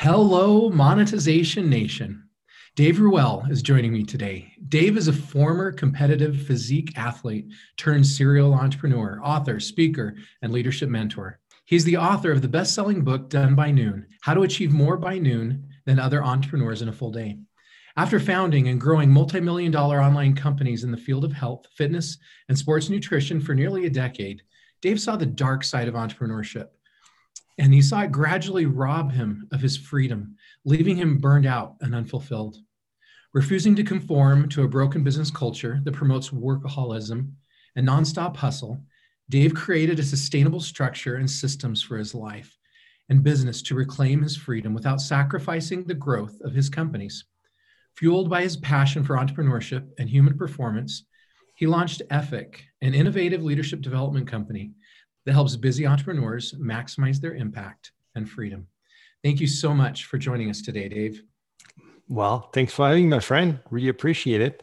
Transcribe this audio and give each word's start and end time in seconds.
Hello, 0.00 0.70
Monetization 0.70 1.68
Nation. 1.68 2.22
Dave 2.76 3.00
Ruel 3.00 3.44
is 3.50 3.62
joining 3.62 3.92
me 3.92 4.04
today. 4.04 4.52
Dave 4.68 4.96
is 4.96 5.08
a 5.08 5.12
former 5.12 5.72
competitive 5.72 6.40
physique 6.40 6.96
athlete 6.96 7.46
turned 7.76 8.06
serial 8.06 8.54
entrepreneur, 8.54 9.18
author, 9.24 9.58
speaker, 9.58 10.14
and 10.40 10.52
leadership 10.52 10.88
mentor. 10.88 11.40
He's 11.64 11.84
the 11.84 11.96
author 11.96 12.30
of 12.30 12.42
the 12.42 12.48
best 12.48 12.76
selling 12.76 13.02
book, 13.02 13.28
Done 13.28 13.56
by 13.56 13.72
Noon 13.72 14.06
How 14.20 14.34
to 14.34 14.42
Achieve 14.42 14.70
More 14.70 14.96
by 14.96 15.18
Noon 15.18 15.66
Than 15.84 15.98
Other 15.98 16.22
Entrepreneurs 16.22 16.80
in 16.80 16.88
a 16.88 16.92
Full 16.92 17.10
Day. 17.10 17.36
After 17.96 18.20
founding 18.20 18.68
and 18.68 18.80
growing 18.80 19.10
multi 19.10 19.40
million 19.40 19.72
dollar 19.72 20.00
online 20.00 20.36
companies 20.36 20.84
in 20.84 20.92
the 20.92 20.96
field 20.96 21.24
of 21.24 21.32
health, 21.32 21.66
fitness, 21.76 22.18
and 22.48 22.56
sports 22.56 22.88
nutrition 22.88 23.40
for 23.40 23.52
nearly 23.52 23.86
a 23.86 23.90
decade, 23.90 24.42
Dave 24.80 25.00
saw 25.00 25.16
the 25.16 25.26
dark 25.26 25.64
side 25.64 25.88
of 25.88 25.94
entrepreneurship 25.94 26.68
and 27.58 27.74
he 27.74 27.82
saw 27.82 28.02
it 28.02 28.12
gradually 28.12 28.66
rob 28.66 29.12
him 29.12 29.48
of 29.52 29.60
his 29.60 29.76
freedom, 29.76 30.36
leaving 30.64 30.96
him 30.96 31.18
burned 31.18 31.46
out 31.46 31.74
and 31.80 31.94
unfulfilled. 31.94 32.56
Refusing 33.34 33.74
to 33.76 33.82
conform 33.82 34.48
to 34.48 34.62
a 34.62 34.68
broken 34.68 35.04
business 35.04 35.30
culture 35.30 35.80
that 35.84 35.92
promotes 35.92 36.30
workaholism 36.30 37.32
and 37.76 37.86
nonstop 37.86 38.36
hustle, 38.36 38.80
Dave 39.28 39.54
created 39.54 39.98
a 39.98 40.04
sustainable 40.04 40.60
structure 40.60 41.16
and 41.16 41.30
systems 41.30 41.82
for 41.82 41.98
his 41.98 42.14
life 42.14 42.56
and 43.10 43.22
business 43.22 43.60
to 43.62 43.74
reclaim 43.74 44.22
his 44.22 44.36
freedom 44.36 44.72
without 44.72 45.00
sacrificing 45.00 45.84
the 45.84 45.94
growth 45.94 46.40
of 46.42 46.54
his 46.54 46.70
companies. 46.70 47.24
Fueled 47.96 48.30
by 48.30 48.42
his 48.42 48.56
passion 48.56 49.02
for 49.02 49.16
entrepreneurship 49.16 49.88
and 49.98 50.08
human 50.08 50.38
performance, 50.38 51.04
he 51.56 51.66
launched 51.66 52.02
Effic, 52.10 52.60
an 52.80 52.94
innovative 52.94 53.42
leadership 53.42 53.80
development 53.80 54.28
company 54.28 54.72
that 55.28 55.34
helps 55.34 55.56
busy 55.56 55.86
entrepreneurs 55.86 56.54
maximize 56.54 57.20
their 57.20 57.34
impact 57.34 57.92
and 58.14 58.26
freedom. 58.26 58.66
Thank 59.22 59.40
you 59.40 59.46
so 59.46 59.74
much 59.74 60.06
for 60.06 60.16
joining 60.16 60.48
us 60.48 60.62
today, 60.62 60.88
Dave. 60.88 61.22
Well, 62.08 62.48
thanks 62.54 62.72
for 62.72 62.88
having 62.88 63.04
me, 63.04 63.10
my 63.10 63.20
friend. 63.20 63.58
Really 63.70 63.88
appreciate 63.88 64.40
it. 64.40 64.62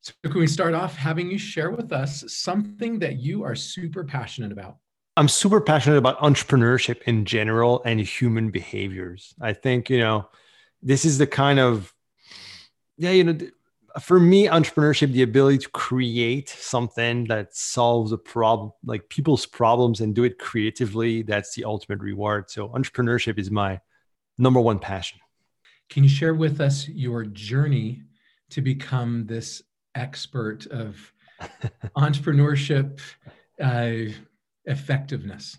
So, 0.00 0.14
can 0.24 0.40
we 0.40 0.48
start 0.48 0.74
off 0.74 0.96
having 0.96 1.30
you 1.30 1.38
share 1.38 1.70
with 1.70 1.92
us 1.92 2.24
something 2.26 2.98
that 2.98 3.18
you 3.18 3.44
are 3.44 3.54
super 3.54 4.02
passionate 4.02 4.50
about? 4.50 4.78
I'm 5.16 5.28
super 5.28 5.60
passionate 5.60 5.98
about 5.98 6.18
entrepreneurship 6.18 7.02
in 7.02 7.24
general 7.24 7.82
and 7.84 8.00
human 8.00 8.50
behaviors. 8.50 9.32
I 9.40 9.52
think, 9.52 9.88
you 9.90 10.00
know, 10.00 10.28
this 10.82 11.04
is 11.04 11.18
the 11.18 11.26
kind 11.28 11.60
of, 11.60 11.94
yeah, 12.98 13.12
you 13.12 13.22
know, 13.22 13.38
for 14.00 14.20
me 14.20 14.46
entrepreneurship 14.46 15.12
the 15.12 15.22
ability 15.22 15.58
to 15.58 15.68
create 15.70 16.48
something 16.48 17.24
that 17.24 17.54
solves 17.54 18.12
a 18.12 18.18
problem 18.18 18.72
like 18.84 19.08
people's 19.08 19.46
problems 19.46 20.00
and 20.00 20.14
do 20.14 20.24
it 20.24 20.38
creatively 20.38 21.22
that's 21.22 21.54
the 21.54 21.64
ultimate 21.64 22.00
reward. 22.00 22.50
So 22.50 22.68
entrepreneurship 22.68 23.38
is 23.38 23.50
my 23.50 23.80
number 24.38 24.60
one 24.60 24.78
passion. 24.78 25.18
Can 25.88 26.02
you 26.02 26.08
share 26.08 26.34
with 26.34 26.60
us 26.60 26.88
your 26.88 27.24
journey 27.24 28.02
to 28.50 28.60
become 28.60 29.26
this 29.26 29.62
expert 29.94 30.66
of 30.66 31.12
entrepreneurship 31.96 33.00
uh, 33.62 34.12
effectiveness 34.64 35.56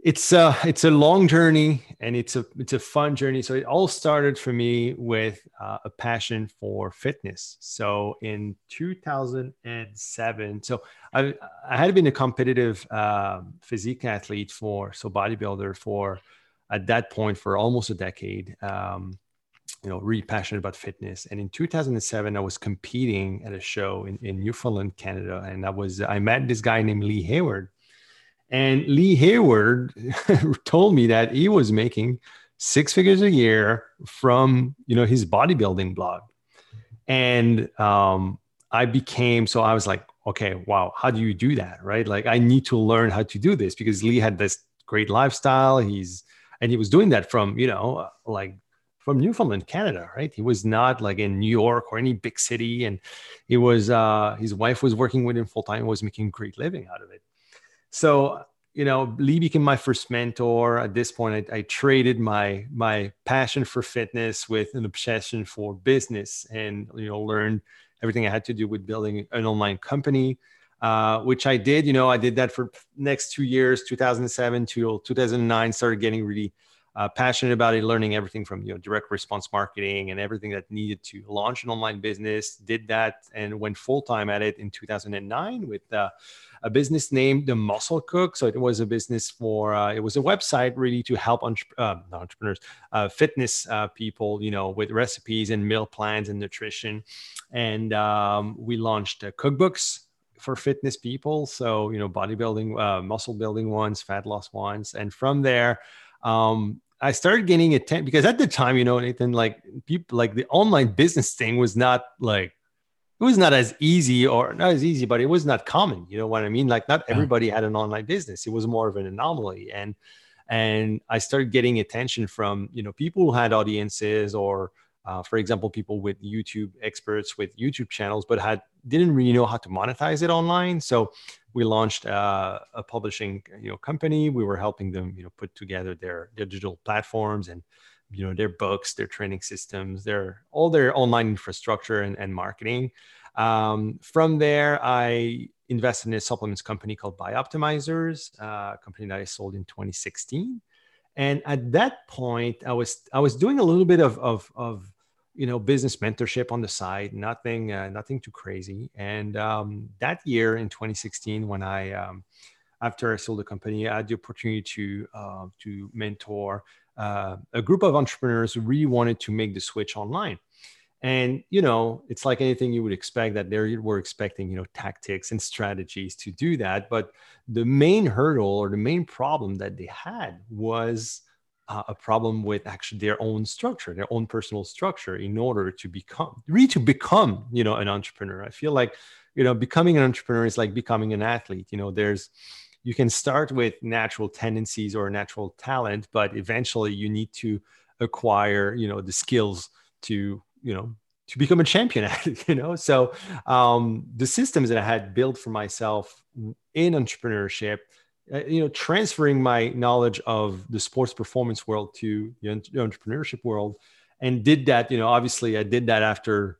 it's 0.00 0.32
a 0.32 0.56
it's 0.64 0.84
a 0.84 0.90
long 0.90 1.26
journey 1.26 1.82
and 2.00 2.14
it's 2.14 2.36
a 2.36 2.46
it's 2.56 2.72
a 2.72 2.78
fun 2.78 3.16
journey. 3.16 3.42
So 3.42 3.54
it 3.54 3.64
all 3.64 3.88
started 3.88 4.38
for 4.38 4.52
me 4.52 4.94
with 4.96 5.40
uh, 5.60 5.78
a 5.84 5.90
passion 5.90 6.48
for 6.60 6.92
fitness. 6.92 7.56
So 7.60 8.14
in 8.22 8.54
2007 8.68 10.62
so 10.62 10.82
i, 11.12 11.34
I 11.68 11.76
had 11.76 11.94
been 11.94 12.06
a 12.06 12.12
competitive 12.12 12.86
uh, 12.90 13.40
physique 13.62 14.04
athlete 14.04 14.52
for 14.52 14.92
so 14.92 15.10
bodybuilder 15.10 15.76
for 15.76 16.20
at 16.70 16.86
that 16.86 17.10
point 17.10 17.38
for 17.38 17.56
almost 17.56 17.90
a 17.90 17.94
decade 17.94 18.56
um, 18.62 19.18
you 19.82 19.90
know 19.90 19.98
really 19.98 20.22
passionate 20.22 20.60
about 20.60 20.76
fitness. 20.76 21.26
And 21.26 21.40
in 21.40 21.48
2007 21.48 22.36
i 22.36 22.40
was 22.40 22.56
competing 22.56 23.42
at 23.44 23.52
a 23.52 23.60
show 23.60 24.04
in, 24.04 24.18
in 24.22 24.44
newfoundland 24.44 24.96
canada. 24.96 25.42
And 25.44 25.66
i 25.66 25.70
was 25.70 26.00
i 26.00 26.20
met 26.20 26.46
this 26.46 26.60
guy 26.60 26.82
named 26.82 27.02
lee 27.02 27.22
hayward 27.22 27.70
and 28.50 28.86
Lee 28.86 29.14
Hayward 29.16 29.94
told 30.64 30.94
me 30.94 31.08
that 31.08 31.32
he 31.32 31.48
was 31.48 31.70
making 31.70 32.20
six 32.56 32.92
figures 32.92 33.22
a 33.22 33.30
year 33.30 33.84
from 34.06 34.74
you 34.86 34.96
know 34.96 35.04
his 35.04 35.24
bodybuilding 35.24 35.94
blog. 35.94 36.22
And 37.06 37.70
um, 37.80 38.38
I 38.70 38.84
became 38.84 39.46
so 39.46 39.62
I 39.62 39.74
was 39.74 39.86
like, 39.86 40.04
okay, 40.26 40.54
wow, 40.66 40.92
how 40.96 41.10
do 41.10 41.20
you 41.20 41.34
do 41.34 41.56
that? 41.56 41.82
Right? 41.82 42.06
Like 42.06 42.26
I 42.26 42.38
need 42.38 42.66
to 42.66 42.76
learn 42.78 43.10
how 43.10 43.22
to 43.22 43.38
do 43.38 43.56
this 43.56 43.74
because 43.74 44.02
Lee 44.02 44.18
had 44.18 44.38
this 44.38 44.58
great 44.86 45.10
lifestyle. 45.10 45.78
He's 45.78 46.24
and 46.60 46.70
he 46.70 46.76
was 46.76 46.88
doing 46.88 47.10
that 47.10 47.30
from, 47.30 47.58
you 47.58 47.66
know, 47.66 48.08
like 48.26 48.56
from 48.98 49.20
Newfoundland, 49.20 49.66
Canada, 49.66 50.10
right? 50.16 50.34
He 50.34 50.42
was 50.42 50.64
not 50.64 51.00
like 51.00 51.18
in 51.18 51.38
New 51.38 51.50
York 51.50 51.92
or 51.92 51.98
any 51.98 52.12
big 52.12 52.38
city. 52.38 52.84
And 52.84 52.98
he 53.46 53.56
was 53.56 53.90
uh 53.90 54.36
his 54.38 54.54
wife 54.54 54.82
was 54.82 54.94
working 54.94 55.24
with 55.24 55.36
him 55.36 55.46
full 55.46 55.62
time, 55.62 55.86
was 55.86 56.02
making 56.02 56.30
great 56.30 56.58
living 56.58 56.88
out 56.92 57.02
of 57.02 57.10
it. 57.10 57.22
So, 57.90 58.42
you 58.74 58.84
know, 58.84 59.14
Lee 59.18 59.40
became 59.40 59.62
my 59.62 59.76
first 59.76 60.10
mentor. 60.10 60.78
At 60.78 60.94
this 60.94 61.10
point, 61.10 61.50
I, 61.50 61.56
I 61.56 61.62
traded 61.62 62.18
my 62.18 62.66
my 62.72 63.12
passion 63.24 63.64
for 63.64 63.82
fitness 63.82 64.48
with 64.48 64.74
an 64.74 64.84
obsession 64.84 65.44
for 65.44 65.74
business, 65.74 66.46
and 66.50 66.88
you 66.94 67.06
know, 67.06 67.20
learned 67.20 67.62
everything 68.02 68.26
I 68.26 68.30
had 68.30 68.44
to 68.46 68.54
do 68.54 68.68
with 68.68 68.86
building 68.86 69.26
an 69.32 69.46
online 69.46 69.78
company. 69.78 70.38
Uh, 70.80 71.18
which 71.22 71.44
I 71.44 71.56
did. 71.56 71.86
You 71.86 71.92
know, 71.92 72.08
I 72.08 72.18
did 72.18 72.36
that 72.36 72.52
for 72.52 72.70
next 72.96 73.32
two 73.32 73.42
years, 73.42 73.82
2007 73.82 74.64
to 74.66 75.02
2009. 75.04 75.72
Started 75.72 76.00
getting 76.00 76.24
really 76.24 76.52
uh, 76.98 77.08
passionate 77.08 77.52
about 77.52 77.76
it, 77.76 77.84
learning 77.84 78.16
everything 78.16 78.44
from 78.44 78.60
you 78.64 78.74
know 78.74 78.78
direct 78.78 79.12
response 79.12 79.48
marketing 79.52 80.10
and 80.10 80.18
everything 80.18 80.50
that 80.50 80.68
needed 80.68 81.00
to 81.04 81.22
launch 81.28 81.62
an 81.62 81.70
online 81.70 82.00
business. 82.00 82.56
Did 82.56 82.88
that 82.88 83.28
and 83.32 83.58
went 83.60 83.78
full 83.78 84.02
time 84.02 84.28
at 84.28 84.42
it 84.42 84.58
in 84.58 84.68
2009 84.68 85.68
with 85.68 85.92
uh, 85.92 86.10
a 86.64 86.68
business 86.68 87.12
named 87.12 87.46
the 87.46 87.54
Muscle 87.54 88.00
Cook. 88.00 88.36
So 88.36 88.48
it 88.48 88.60
was 88.60 88.80
a 88.80 88.86
business 88.86 89.30
for 89.30 89.74
uh, 89.74 89.94
it 89.94 90.00
was 90.00 90.16
a 90.16 90.20
website 90.20 90.72
really 90.74 91.04
to 91.04 91.14
help 91.14 91.44
entre- 91.44 91.68
uh, 91.78 92.00
entrepreneurs, 92.12 92.58
uh, 92.90 93.08
fitness 93.08 93.68
uh, 93.68 93.86
people, 93.86 94.42
you 94.42 94.50
know, 94.50 94.70
with 94.70 94.90
recipes 94.90 95.50
and 95.50 95.66
meal 95.66 95.86
plans 95.86 96.28
and 96.28 96.40
nutrition. 96.40 97.04
And 97.52 97.92
um, 97.92 98.56
we 98.58 98.76
launched 98.76 99.22
cookbooks 99.22 100.00
for 100.40 100.56
fitness 100.56 100.96
people. 100.96 101.46
So 101.46 101.90
you 101.90 102.00
know, 102.00 102.08
bodybuilding, 102.08 103.06
muscle 103.06 103.34
building 103.34 103.70
ones, 103.70 104.02
fat 104.02 104.26
loss 104.26 104.52
ones, 104.52 104.94
and 104.94 105.14
from 105.14 105.42
there. 105.42 105.78
Um, 106.24 106.80
I 107.00 107.12
started 107.12 107.46
getting 107.46 107.74
attention 107.74 108.04
because 108.04 108.24
at 108.24 108.38
the 108.38 108.46
time, 108.46 108.76
you 108.76 108.84
know, 108.84 108.98
Nathan, 108.98 109.32
like 109.32 109.62
people, 109.86 110.18
like 110.18 110.34
the 110.34 110.46
online 110.48 110.88
business 110.88 111.34
thing 111.34 111.56
was 111.56 111.76
not 111.76 112.04
like 112.18 112.52
it 113.20 113.24
was 113.24 113.38
not 113.38 113.52
as 113.52 113.74
easy 113.80 114.26
or 114.26 114.52
not 114.54 114.72
as 114.72 114.84
easy, 114.84 115.06
but 115.06 115.20
it 115.20 115.26
was 115.26 115.44
not 115.44 115.66
common. 115.66 116.06
You 116.08 116.18
know 116.18 116.26
what 116.26 116.44
I 116.44 116.48
mean? 116.48 116.68
Like 116.68 116.88
not 116.88 117.04
everybody 117.08 117.48
had 117.48 117.64
an 117.64 117.76
online 117.76 118.04
business. 118.04 118.46
It 118.46 118.50
was 118.50 118.66
more 118.66 118.88
of 118.88 118.96
an 118.96 119.06
anomaly. 119.06 119.70
And 119.72 119.94
and 120.48 121.00
I 121.08 121.18
started 121.18 121.52
getting 121.52 121.78
attention 121.80 122.26
from 122.26 122.68
you 122.72 122.82
know 122.82 122.92
people 122.92 123.24
who 123.24 123.32
had 123.32 123.52
audiences 123.52 124.34
or 124.34 124.72
uh, 125.08 125.22
for 125.22 125.38
example 125.38 125.70
people 125.70 126.00
with 126.00 126.22
YouTube 126.22 126.72
experts 126.82 127.38
with 127.38 127.56
YouTube 127.56 127.88
channels, 127.88 128.26
but 128.28 128.38
had 128.38 128.60
didn't 128.86 129.14
really 129.14 129.32
know 129.32 129.46
how 129.46 129.56
to 129.56 129.68
monetize 129.68 130.22
it 130.22 130.30
online. 130.30 130.80
So 130.80 131.12
we 131.54 131.64
launched 131.64 132.04
uh, 132.04 132.58
a 132.74 132.82
publishing 132.82 133.42
you 133.60 133.70
know 133.70 133.78
company. 133.78 134.28
We 134.28 134.44
were 134.44 134.56
helping 134.56 134.92
them 134.92 135.14
you 135.16 135.22
know 135.24 135.32
put 135.38 135.54
together 135.54 135.94
their, 135.94 136.28
their 136.36 136.46
digital 136.46 136.78
platforms 136.84 137.48
and 137.48 137.62
you 138.10 138.26
know 138.26 138.34
their 138.34 138.48
books 138.48 138.94
their 138.94 139.06
training 139.06 139.42
systems 139.42 140.04
their 140.04 140.42
all 140.50 140.70
their 140.70 140.96
online 140.96 141.28
infrastructure 141.28 142.02
and, 142.02 142.18
and 142.18 142.34
marketing 142.34 142.90
um, 143.36 143.98
from 144.02 144.38
there 144.38 144.82
i 144.82 145.46
invested 145.68 146.08
in 146.08 146.14
a 146.14 146.20
supplements 146.20 146.62
company 146.62 146.96
called 146.96 147.18
bioptimizers 147.18 148.30
uh, 148.40 148.74
a 148.74 148.78
company 148.82 149.06
that 149.06 149.20
i 149.20 149.24
sold 149.24 149.54
in 149.54 149.64
2016 149.64 150.60
and 151.16 151.42
at 151.44 151.70
that 151.70 152.08
point 152.08 152.56
i 152.66 152.72
was 152.72 153.02
i 153.12 153.20
was 153.20 153.36
doing 153.36 153.58
a 153.58 153.62
little 153.62 153.84
bit 153.84 154.00
of 154.00 154.18
of, 154.18 154.50
of 154.56 154.90
you 155.38 155.46
know 155.46 155.58
business 155.58 155.96
mentorship 155.96 156.52
on 156.52 156.60
the 156.60 156.68
side 156.68 157.14
nothing 157.14 157.72
uh, 157.72 157.88
nothing 157.88 158.20
too 158.20 158.30
crazy 158.30 158.90
and 158.96 159.36
um, 159.36 159.88
that 160.00 160.20
year 160.24 160.56
in 160.56 160.68
2016 160.68 161.48
when 161.48 161.62
i 161.62 161.92
um, 161.92 162.24
after 162.82 163.12
i 163.12 163.16
sold 163.16 163.38
the 163.38 163.44
company 163.44 163.88
i 163.88 163.96
had 163.96 164.08
the 164.08 164.14
opportunity 164.14 164.60
to 164.60 165.06
uh, 165.14 165.46
to 165.58 165.90
mentor 165.94 166.64
uh, 166.98 167.36
a 167.52 167.62
group 167.62 167.82
of 167.82 167.94
entrepreneurs 167.94 168.52
who 168.52 168.60
really 168.60 168.86
wanted 168.86 169.20
to 169.20 169.32
make 169.32 169.54
the 169.54 169.60
switch 169.60 169.96
online. 169.96 170.38
And 171.00 171.44
you 171.48 171.62
know, 171.62 172.02
it's 172.08 172.24
like 172.24 172.40
anything 172.40 172.72
you 172.72 172.82
would 172.82 172.92
expect 172.92 173.36
that 173.36 173.50
they 173.50 173.76
were 173.76 173.98
expecting, 173.98 174.50
you 174.50 174.56
know, 174.56 174.66
tactics 174.74 175.30
and 175.30 175.40
strategies 175.40 176.16
to 176.16 176.32
do 176.32 176.56
that. 176.56 176.90
But 176.90 177.12
the 177.46 177.64
main 177.64 178.04
hurdle 178.04 178.58
or 178.58 178.68
the 178.68 178.76
main 178.76 179.04
problem 179.04 179.54
that 179.58 179.76
they 179.76 179.86
had 179.86 180.40
was 180.50 181.20
uh, 181.68 181.82
a 181.88 181.94
problem 181.94 182.42
with 182.42 182.66
actually 182.66 182.98
their 182.98 183.20
own 183.22 183.44
structure, 183.44 183.94
their 183.94 184.12
own 184.12 184.26
personal 184.26 184.64
structure, 184.64 185.16
in 185.16 185.36
order 185.38 185.70
to 185.70 185.88
become 185.88 186.42
really 186.46 186.68
to 186.68 186.80
become, 186.80 187.46
you 187.52 187.64
know, 187.64 187.76
an 187.76 187.88
entrepreneur. 187.88 188.44
I 188.44 188.50
feel 188.50 188.72
like, 188.72 188.94
you 189.34 189.44
know, 189.44 189.54
becoming 189.54 189.96
an 189.96 190.02
entrepreneur 190.02 190.46
is 190.46 190.58
like 190.58 190.74
becoming 190.74 191.12
an 191.12 191.22
athlete. 191.22 191.68
You 191.70 191.78
know, 191.78 191.90
there's 191.90 192.30
you 192.84 192.94
can 192.94 193.10
start 193.10 193.52
with 193.52 193.74
natural 193.82 194.28
tendencies 194.28 194.94
or 194.94 195.10
natural 195.10 195.54
talent, 195.58 196.08
but 196.12 196.36
eventually 196.36 196.92
you 196.92 197.08
need 197.08 197.32
to 197.34 197.60
acquire 198.00 198.74
you 198.74 198.88
know 198.88 199.00
the 199.00 199.12
skills 199.12 199.70
to 200.02 200.42
you 200.62 200.74
know 200.74 200.94
to 201.26 201.38
become 201.38 201.60
a 201.60 201.64
champion 201.64 202.04
at 202.12 202.26
it, 202.26 202.48
you 202.48 202.54
know 202.54 202.76
so 202.76 203.12
um, 203.46 204.06
the 204.16 204.26
systems 204.26 204.68
that 204.68 204.78
i 204.78 204.84
had 204.84 205.14
built 205.14 205.36
for 205.38 205.50
myself 205.50 206.22
in 206.74 206.94
entrepreneurship 206.94 207.78
you 208.30 208.60
know 208.60 208.68
transferring 208.68 209.42
my 209.42 209.68
knowledge 209.70 210.20
of 210.26 210.70
the 210.70 210.80
sports 210.80 211.14
performance 211.14 211.66
world 211.66 211.94
to 211.96 212.34
the 212.42 212.48
entrepreneurship 212.74 213.44
world. 213.44 213.76
And 214.20 214.44
did 214.44 214.66
that 214.66 214.90
you 214.90 214.98
know 214.98 215.08
obviously 215.08 215.56
i 215.56 215.62
did 215.62 215.86
that 215.86 216.02
after 216.02 216.58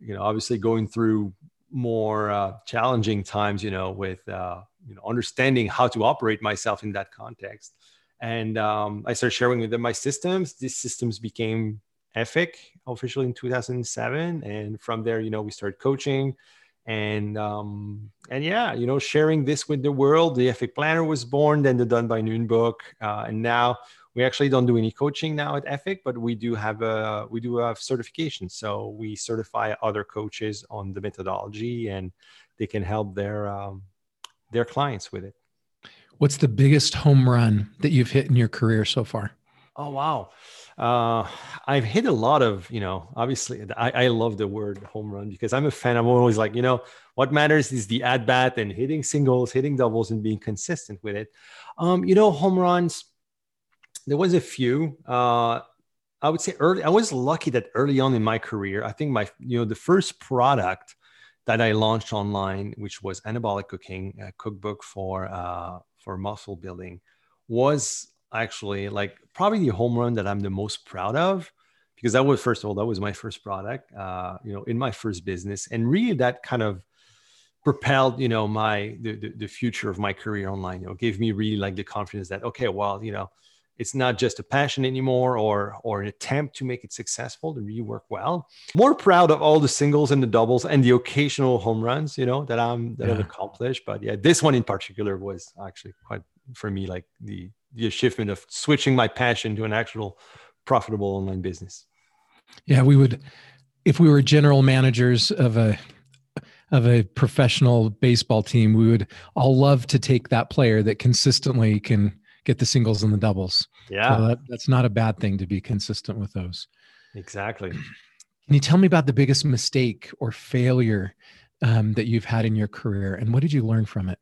you 0.00 0.14
know 0.14 0.22
obviously 0.22 0.58
going 0.58 0.88
through 0.88 1.32
more 1.70 2.30
uh, 2.30 2.52
challenging 2.66 3.22
times 3.22 3.62
you 3.62 3.70
know 3.70 3.90
with 3.90 4.28
uh, 4.28 4.62
you 4.86 4.94
know 4.94 5.02
understanding 5.06 5.68
how 5.68 5.88
to 5.88 6.04
operate 6.04 6.42
myself 6.42 6.82
in 6.82 6.92
that 6.92 7.12
context. 7.12 7.74
And 8.20 8.56
um, 8.58 9.04
i 9.06 9.12
started 9.12 9.34
sharing 9.34 9.60
with 9.60 9.70
them 9.70 9.82
my 9.82 9.92
systems. 9.92 10.54
These 10.54 10.76
systems 10.76 11.18
became 11.18 11.80
Effic 12.16 12.54
officially 12.86 13.26
in 13.26 13.34
2007 13.34 14.42
and 14.42 14.80
from 14.80 15.02
there 15.02 15.20
you 15.20 15.28
know 15.28 15.42
we 15.42 15.50
started 15.50 15.78
coaching 15.78 16.34
and 16.86 17.36
um, 17.36 18.10
and 18.30 18.44
yeah 18.44 18.72
you 18.72 18.86
know 18.86 18.98
sharing 18.98 19.44
this 19.44 19.68
with 19.68 19.82
the 19.82 19.92
world 19.92 20.36
the 20.36 20.48
Effic 20.48 20.74
planner 20.74 21.04
was 21.04 21.24
born 21.24 21.62
then 21.62 21.76
the 21.76 21.84
done 21.84 22.06
by 22.06 22.20
noon 22.20 22.46
book 22.46 22.82
uh, 23.00 23.24
and 23.26 23.40
now 23.42 23.76
we 24.16 24.24
actually 24.24 24.48
don't 24.48 24.64
do 24.64 24.78
any 24.78 24.90
coaching 24.90 25.36
now 25.36 25.56
at 25.56 25.66
Effic, 25.66 25.98
but 26.02 26.16
we 26.16 26.34
do 26.34 26.54
have 26.54 26.80
a 26.80 27.26
we 27.30 27.38
do 27.38 27.58
have 27.58 27.78
certification. 27.78 28.48
So 28.48 28.88
we 28.88 29.14
certify 29.14 29.74
other 29.82 30.04
coaches 30.04 30.64
on 30.70 30.94
the 30.94 31.02
methodology, 31.02 31.88
and 31.88 32.10
they 32.56 32.66
can 32.66 32.82
help 32.82 33.14
their 33.14 33.46
um, 33.46 33.82
their 34.52 34.64
clients 34.64 35.12
with 35.12 35.22
it. 35.22 35.34
What's 36.16 36.38
the 36.38 36.48
biggest 36.48 36.94
home 36.94 37.28
run 37.28 37.68
that 37.80 37.90
you've 37.90 38.12
hit 38.12 38.26
in 38.26 38.36
your 38.36 38.48
career 38.48 38.86
so 38.86 39.04
far? 39.04 39.32
Oh 39.76 39.90
wow, 39.90 40.30
uh, 40.78 41.26
I've 41.66 41.84
hit 41.84 42.06
a 42.06 42.12
lot 42.12 42.42
of 42.42 42.70
you 42.70 42.80
know. 42.80 43.08
Obviously, 43.16 43.64
I, 43.76 44.04
I 44.04 44.08
love 44.08 44.36
the 44.36 44.46
word 44.46 44.78
home 44.84 45.10
run 45.10 45.30
because 45.30 45.52
I'm 45.52 45.66
a 45.66 45.70
fan. 45.70 45.96
I'm 45.96 46.06
always 46.06 46.36
like 46.36 46.54
you 46.54 46.62
know 46.62 46.82
what 47.14 47.32
matters 47.32 47.72
is 47.72 47.86
the 47.86 48.02
at 48.02 48.26
bat 48.26 48.58
and 48.58 48.70
hitting 48.70 49.02
singles, 49.02 49.52
hitting 49.52 49.76
doubles, 49.76 50.10
and 50.10 50.22
being 50.22 50.38
consistent 50.38 51.00
with 51.02 51.16
it. 51.16 51.28
Um, 51.78 52.04
you 52.04 52.14
know, 52.14 52.30
home 52.30 52.58
runs 52.58 53.04
there 54.06 54.16
was 54.16 54.34
a 54.34 54.40
few. 54.40 54.96
Uh, 55.06 55.60
I 56.22 56.30
would 56.30 56.40
say 56.40 56.54
early. 56.58 56.82
I 56.82 56.88
was 56.88 57.12
lucky 57.12 57.50
that 57.50 57.66
early 57.74 58.00
on 58.00 58.14
in 58.14 58.22
my 58.22 58.38
career, 58.38 58.84
I 58.84 58.92
think 58.92 59.10
my 59.10 59.28
you 59.38 59.58
know 59.58 59.64
the 59.64 59.74
first 59.74 60.18
product 60.20 60.94
that 61.46 61.60
I 61.60 61.72
launched 61.72 62.12
online, 62.12 62.74
which 62.76 63.02
was 63.02 63.20
anabolic 63.22 63.68
cooking, 63.68 64.18
a 64.22 64.32
cookbook 64.32 64.82
for 64.82 65.26
uh, 65.26 65.78
for 65.98 66.16
muscle 66.16 66.56
building, 66.56 67.00
was 67.48 68.08
actually 68.42 68.88
like 68.88 69.16
probably 69.34 69.60
the 69.60 69.68
home 69.68 69.98
run 69.98 70.14
that 70.14 70.26
I'm 70.26 70.40
the 70.40 70.50
most 70.50 70.86
proud 70.86 71.16
of 71.16 71.50
because 71.96 72.12
that 72.12 72.24
was 72.24 72.40
first 72.40 72.62
of 72.62 72.68
all 72.68 72.74
that 72.74 72.84
was 72.84 73.00
my 73.00 73.12
first 73.12 73.42
product, 73.42 73.92
uh, 73.94 74.38
you 74.44 74.52
know, 74.52 74.62
in 74.64 74.78
my 74.78 74.90
first 74.90 75.24
business, 75.24 75.68
and 75.70 75.90
really 75.90 76.14
that 76.14 76.42
kind 76.42 76.62
of 76.62 76.84
propelled 77.64 78.20
you 78.20 78.28
know 78.28 78.46
my 78.46 78.96
the, 79.00 79.16
the, 79.16 79.32
the 79.38 79.46
future 79.48 79.90
of 79.90 79.98
my 79.98 80.12
career 80.12 80.48
online 80.48 80.80
you 80.80 80.86
know 80.86 80.94
gave 80.94 81.18
me 81.18 81.32
really 81.32 81.56
like 81.56 81.74
the 81.74 81.82
confidence 81.82 82.28
that 82.28 82.44
okay 82.44 82.68
well 82.68 83.02
you 83.02 83.10
know 83.10 83.28
it's 83.78 83.92
not 83.92 84.18
just 84.18 84.38
a 84.38 84.42
passion 84.42 84.84
anymore 84.84 85.36
or 85.36 85.76
or 85.82 86.00
an 86.00 86.06
attempt 86.06 86.54
to 86.56 86.64
make 86.64 86.84
it 86.84 86.92
successful 86.92 87.54
to 87.54 87.60
really 87.60 87.82
work 87.82 88.04
well. 88.08 88.48
More 88.76 88.94
proud 88.94 89.30
of 89.30 89.42
all 89.42 89.58
the 89.58 89.68
singles 89.68 90.12
and 90.12 90.22
the 90.22 90.28
doubles 90.28 90.64
and 90.64 90.82
the 90.82 90.90
occasional 90.90 91.58
home 91.58 91.82
runs 91.82 92.16
you 92.16 92.26
know 92.26 92.44
that 92.44 92.58
i'm 92.58 92.94
that 92.96 93.08
yeah. 93.08 93.14
i've 93.14 93.20
accomplished. 93.20 93.82
But 93.84 94.02
yeah 94.02 94.16
this 94.16 94.42
one 94.42 94.54
in 94.54 94.62
particular 94.62 95.16
was 95.16 95.52
actually 95.66 95.94
quite 96.06 96.22
for 96.54 96.70
me 96.70 96.86
like 96.86 97.04
the 97.20 97.50
the 97.76 97.86
achievement 97.86 98.30
of 98.30 98.44
switching 98.48 98.94
my 98.96 99.06
passion 99.06 99.54
to 99.54 99.64
an 99.64 99.72
actual 99.72 100.18
profitable 100.64 101.08
online 101.08 101.40
business 101.40 101.86
yeah 102.66 102.82
we 102.82 102.96
would 102.96 103.20
if 103.84 104.00
we 104.00 104.08
were 104.08 104.22
general 104.22 104.62
managers 104.62 105.30
of 105.30 105.56
a 105.56 105.78
of 106.72 106.86
a 106.86 107.04
professional 107.04 107.90
baseball 107.90 108.42
team 108.42 108.74
we 108.74 108.88
would 108.88 109.06
all 109.36 109.56
love 109.56 109.86
to 109.86 109.98
take 109.98 110.30
that 110.30 110.50
player 110.50 110.82
that 110.82 110.98
consistently 110.98 111.78
can 111.78 112.18
get 112.46 112.58
the 112.58 112.64
singles 112.64 113.02
and 113.02 113.12
the 113.12 113.18
doubles. 113.18 113.68
Yeah. 113.90 114.16
So 114.16 114.28
that, 114.28 114.38
that's 114.48 114.68
not 114.68 114.86
a 114.86 114.88
bad 114.88 115.18
thing 115.18 115.36
to 115.38 115.46
be 115.46 115.60
consistent 115.60 116.18
with 116.18 116.32
those. 116.32 116.68
Exactly. 117.14 117.70
Can 117.70 118.54
you 118.54 118.60
tell 118.60 118.78
me 118.78 118.86
about 118.86 119.06
the 119.06 119.12
biggest 119.12 119.44
mistake 119.44 120.10
or 120.18 120.32
failure 120.32 121.14
um, 121.60 121.92
that 121.94 122.06
you've 122.06 122.24
had 122.24 122.44
in 122.46 122.56
your 122.56 122.68
career 122.68 123.14
and 123.14 123.34
what 123.34 123.42
did 123.42 123.52
you 123.52 123.62
learn 123.62 123.84
from 123.84 124.08
it? 124.08 124.18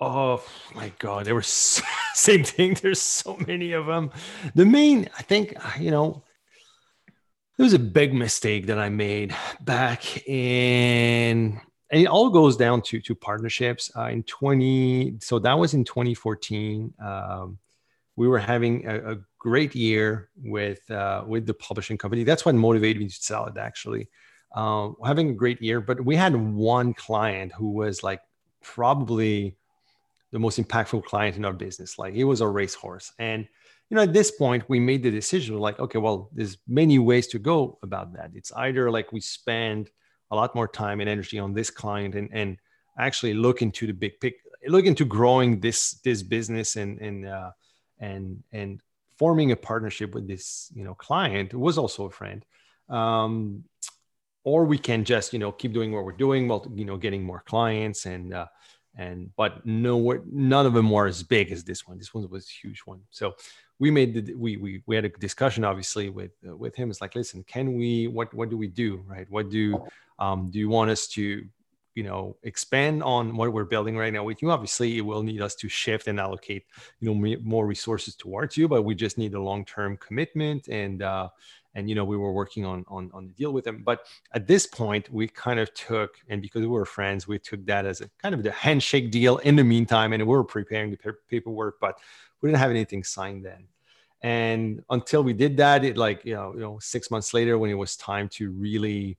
Oh 0.00 0.42
my 0.74 0.92
God, 0.98 1.26
there 1.26 1.34
were 1.34 1.42
so, 1.42 1.82
same 2.14 2.44
thing. 2.44 2.74
There's 2.74 3.00
so 3.00 3.36
many 3.46 3.72
of 3.72 3.86
them. 3.86 4.10
The 4.54 4.64
main, 4.66 5.08
I 5.18 5.22
think, 5.22 5.54
you 5.78 5.90
know, 5.90 6.22
it 7.58 7.62
was 7.62 7.74
a 7.74 7.78
big 7.78 8.14
mistake 8.14 8.66
that 8.66 8.78
I 8.78 8.88
made 8.88 9.34
back 9.60 10.26
in 10.26 11.60
and 11.92 12.00
it 12.00 12.06
all 12.06 12.30
goes 12.30 12.56
down 12.56 12.82
to 12.82 13.00
to 13.00 13.14
partnerships 13.14 13.90
uh, 13.96 14.06
in 14.06 14.22
20 14.24 15.18
so 15.20 15.38
that 15.38 15.58
was 15.58 15.74
in 15.74 15.84
2014 15.84 16.92
um, 17.04 17.58
we 18.16 18.26
were 18.26 18.38
having 18.38 18.86
a, 18.88 19.12
a 19.12 19.16
great 19.38 19.74
year 19.74 20.30
with 20.42 20.90
uh, 20.90 21.22
with 21.26 21.46
the 21.46 21.54
publishing 21.54 21.98
company 21.98 22.24
that's 22.24 22.44
what 22.44 22.54
motivated 22.54 23.00
me 23.00 23.08
to 23.08 23.14
sell 23.14 23.46
it 23.46 23.56
actually 23.56 24.08
um, 24.54 24.96
having 25.04 25.30
a 25.30 25.34
great 25.34 25.60
year 25.62 25.80
but 25.80 26.04
we 26.04 26.16
had 26.16 26.34
one 26.34 26.94
client 26.94 27.52
who 27.52 27.70
was 27.70 28.02
like 28.02 28.22
probably 28.62 29.56
the 30.32 30.38
most 30.38 30.58
impactful 30.58 31.04
client 31.04 31.36
in 31.36 31.44
our 31.44 31.52
business. 31.52 31.98
Like 31.98 32.14
he 32.14 32.24
was 32.24 32.40
a 32.40 32.48
racehorse. 32.48 33.12
And 33.18 33.46
you 33.90 33.96
know 33.96 34.02
at 34.02 34.12
this 34.12 34.30
point 34.30 34.64
we 34.68 34.80
made 34.80 35.02
the 35.02 35.10
decision 35.10 35.58
like 35.58 35.78
okay 35.78 35.98
well 35.98 36.30
there's 36.32 36.56
many 36.66 36.98
ways 36.98 37.26
to 37.28 37.38
go 37.38 37.78
about 37.82 38.14
that. 38.14 38.30
It's 38.34 38.52
either 38.52 38.90
like 38.90 39.12
we 39.12 39.20
spend 39.20 39.90
a 40.30 40.36
lot 40.36 40.54
more 40.54 40.66
time 40.66 41.00
and 41.00 41.10
energy 41.10 41.38
on 41.38 41.52
this 41.52 41.70
client 41.70 42.14
and, 42.14 42.30
and 42.32 42.56
actually 42.98 43.34
look 43.34 43.60
into 43.62 43.86
the 43.86 43.92
big 43.92 44.18
pic 44.20 44.36
look 44.66 44.86
into 44.86 45.04
growing 45.04 45.60
this 45.60 46.00
this 46.04 46.22
business 46.22 46.76
and 46.76 46.98
and 47.00 47.26
uh, 47.26 47.50
and 47.98 48.42
and 48.52 48.80
forming 49.18 49.52
a 49.52 49.56
partnership 49.56 50.14
with 50.14 50.26
this 50.26 50.72
you 50.74 50.84
know 50.84 50.94
client 50.94 51.52
who 51.52 51.58
was 51.58 51.78
also 51.78 52.06
a 52.06 52.10
friend. 52.10 52.44
Um, 52.88 53.64
or 54.44 54.64
we 54.64 54.78
can 54.78 55.04
just 55.04 55.32
you 55.32 55.38
know 55.38 55.52
keep 55.52 55.72
doing 55.72 55.92
what 55.92 56.04
we're 56.04 56.12
doing 56.12 56.48
while 56.48 56.66
you 56.74 56.84
know 56.84 56.96
getting 56.96 57.22
more 57.22 57.42
clients 57.46 58.06
and 58.06 58.34
uh, 58.34 58.46
and 58.96 59.30
but 59.36 59.64
no 59.64 60.22
none 60.30 60.66
of 60.66 60.74
them 60.74 60.90
were 60.90 61.06
as 61.06 61.22
big 61.22 61.50
as 61.50 61.64
this 61.64 61.86
one. 61.86 61.98
This 61.98 62.12
one 62.12 62.28
was 62.28 62.46
a 62.46 62.66
huge 62.66 62.80
one. 62.80 63.00
So 63.10 63.34
we 63.78 63.90
made 63.90 64.14
the 64.14 64.34
we 64.34 64.56
we, 64.56 64.82
we 64.86 64.96
had 64.96 65.04
a 65.04 65.08
discussion 65.08 65.64
obviously 65.64 66.10
with 66.10 66.32
uh, 66.46 66.56
with 66.56 66.74
him. 66.74 66.90
It's 66.90 67.00
like 67.00 67.14
listen 67.14 67.44
can 67.44 67.74
we 67.74 68.06
what 68.06 68.32
what 68.34 68.50
do 68.50 68.56
we 68.56 68.66
do 68.66 69.02
right? 69.06 69.26
What 69.30 69.50
do 69.50 69.82
um, 70.18 70.50
do 70.50 70.58
you 70.58 70.68
want 70.68 70.90
us 70.90 71.06
to 71.08 71.44
you 71.94 72.02
know 72.02 72.36
expand 72.42 73.02
on 73.02 73.36
what 73.36 73.52
we're 73.52 73.64
building 73.64 73.96
right 73.96 74.12
now 74.12 74.24
with 74.24 74.42
you? 74.42 74.50
Obviously 74.50 74.98
it 74.98 75.02
will 75.02 75.22
need 75.22 75.40
us 75.40 75.54
to 75.56 75.68
shift 75.68 76.06
and 76.06 76.20
allocate 76.20 76.64
you 77.00 77.14
know 77.14 77.36
more 77.42 77.66
resources 77.66 78.14
towards 78.14 78.56
you 78.56 78.68
but 78.68 78.82
we 78.82 78.94
just 78.94 79.16
need 79.16 79.34
a 79.34 79.40
long-term 79.40 79.96
commitment 79.96 80.68
and 80.68 81.02
uh 81.02 81.28
and 81.74 81.88
you 81.88 81.94
know 81.94 82.04
we 82.04 82.16
were 82.16 82.32
working 82.32 82.64
on 82.64 82.84
on 82.88 83.10
on 83.14 83.26
the 83.26 83.32
deal 83.32 83.52
with 83.52 83.64
them. 83.64 83.82
But 83.84 84.06
at 84.34 84.46
this 84.46 84.66
point 84.66 85.10
we 85.10 85.28
kind 85.28 85.58
of 85.58 85.72
took 85.74 86.16
and 86.28 86.40
because 86.42 86.62
we 86.62 86.68
were 86.68 86.84
friends 86.84 87.26
we 87.26 87.38
took 87.38 87.64
that 87.66 87.86
as 87.86 88.00
a 88.00 88.10
kind 88.20 88.34
of 88.34 88.42
the 88.42 88.52
handshake 88.52 89.10
deal 89.10 89.38
in 89.38 89.56
the 89.56 89.64
meantime 89.64 90.12
and 90.12 90.22
we 90.22 90.28
were 90.28 90.44
preparing 90.44 90.90
the 90.90 91.14
paperwork 91.28 91.80
but 91.80 91.98
we 92.40 92.48
didn't 92.48 92.58
have 92.58 92.70
anything 92.70 93.04
signed 93.04 93.44
then. 93.44 93.64
And 94.22 94.84
until 94.90 95.24
we 95.24 95.32
did 95.32 95.56
that 95.56 95.84
it 95.84 95.96
like 95.96 96.24
you 96.24 96.34
know 96.34 96.52
you 96.54 96.60
know 96.60 96.78
six 96.80 97.10
months 97.10 97.34
later 97.34 97.58
when 97.58 97.70
it 97.70 97.74
was 97.74 97.96
time 97.96 98.28
to 98.30 98.50
really 98.52 99.18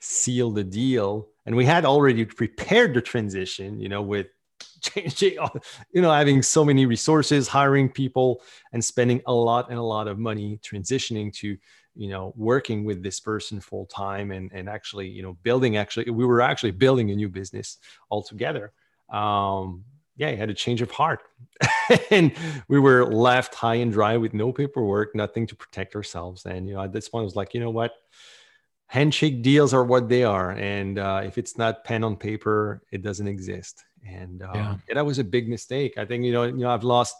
seal 0.00 0.50
the 0.50 0.64
deal 0.64 1.28
and 1.44 1.54
we 1.54 1.64
had 1.64 1.84
already 1.84 2.24
prepared 2.24 2.94
the 2.94 3.02
transition 3.02 3.78
you 3.78 3.88
know 3.88 4.00
with 4.00 4.28
changing 4.80 5.36
you 5.92 6.00
know 6.00 6.10
having 6.10 6.42
so 6.42 6.64
many 6.64 6.86
resources 6.86 7.46
hiring 7.46 7.88
people 7.88 8.42
and 8.72 8.82
spending 8.82 9.20
a 9.26 9.32
lot 9.32 9.68
and 9.68 9.78
a 9.78 9.82
lot 9.82 10.08
of 10.08 10.18
money 10.18 10.58
transitioning 10.62 11.32
to 11.32 11.56
you 12.00 12.08
know 12.08 12.32
working 12.34 12.82
with 12.82 13.02
this 13.02 13.20
person 13.20 13.60
full 13.60 13.84
time 13.84 14.30
and 14.30 14.50
and 14.54 14.70
actually 14.70 15.06
you 15.06 15.22
know 15.22 15.34
building 15.42 15.76
actually 15.76 16.08
we 16.08 16.24
were 16.24 16.40
actually 16.40 16.70
building 16.70 17.10
a 17.10 17.14
new 17.14 17.28
business 17.28 17.76
altogether. 18.10 18.72
Um 19.10 19.84
yeah 20.16 20.30
he 20.30 20.36
had 20.36 20.48
a 20.48 20.54
change 20.54 20.80
of 20.80 20.90
heart. 20.90 21.20
And 22.10 22.32
we 22.68 22.78
were 22.78 23.04
left 23.04 23.54
high 23.54 23.76
and 23.76 23.92
dry 23.92 24.16
with 24.16 24.32
no 24.32 24.50
paperwork 24.50 25.14
nothing 25.14 25.46
to 25.48 25.54
protect 25.54 25.94
ourselves. 25.94 26.46
And 26.46 26.66
you 26.66 26.74
know 26.74 26.82
at 26.82 26.92
this 26.92 27.08
point 27.10 27.22
i 27.22 27.24
was 27.24 27.36
like 27.36 27.52
you 27.52 27.60
know 27.60 27.70
what? 27.70 27.92
Handshake 28.86 29.42
deals 29.42 29.72
are 29.72 29.84
what 29.84 30.08
they 30.08 30.24
are. 30.24 30.50
And 30.52 30.98
uh, 30.98 31.20
if 31.24 31.38
it's 31.38 31.56
not 31.56 31.84
pen 31.84 32.02
on 32.02 32.16
paper 32.16 32.82
it 32.90 33.02
doesn't 33.02 33.28
exist. 33.28 33.84
And 34.08 34.42
uh, 34.42 34.52
yeah. 34.54 34.76
yeah. 34.88 34.94
that 34.94 35.04
was 35.04 35.18
a 35.18 35.24
big 35.24 35.50
mistake. 35.50 35.98
I 35.98 36.06
think 36.06 36.24
you 36.24 36.32
know 36.32 36.44
you 36.44 36.64
know 36.64 36.70
i've 36.70 36.84
lost 36.96 37.16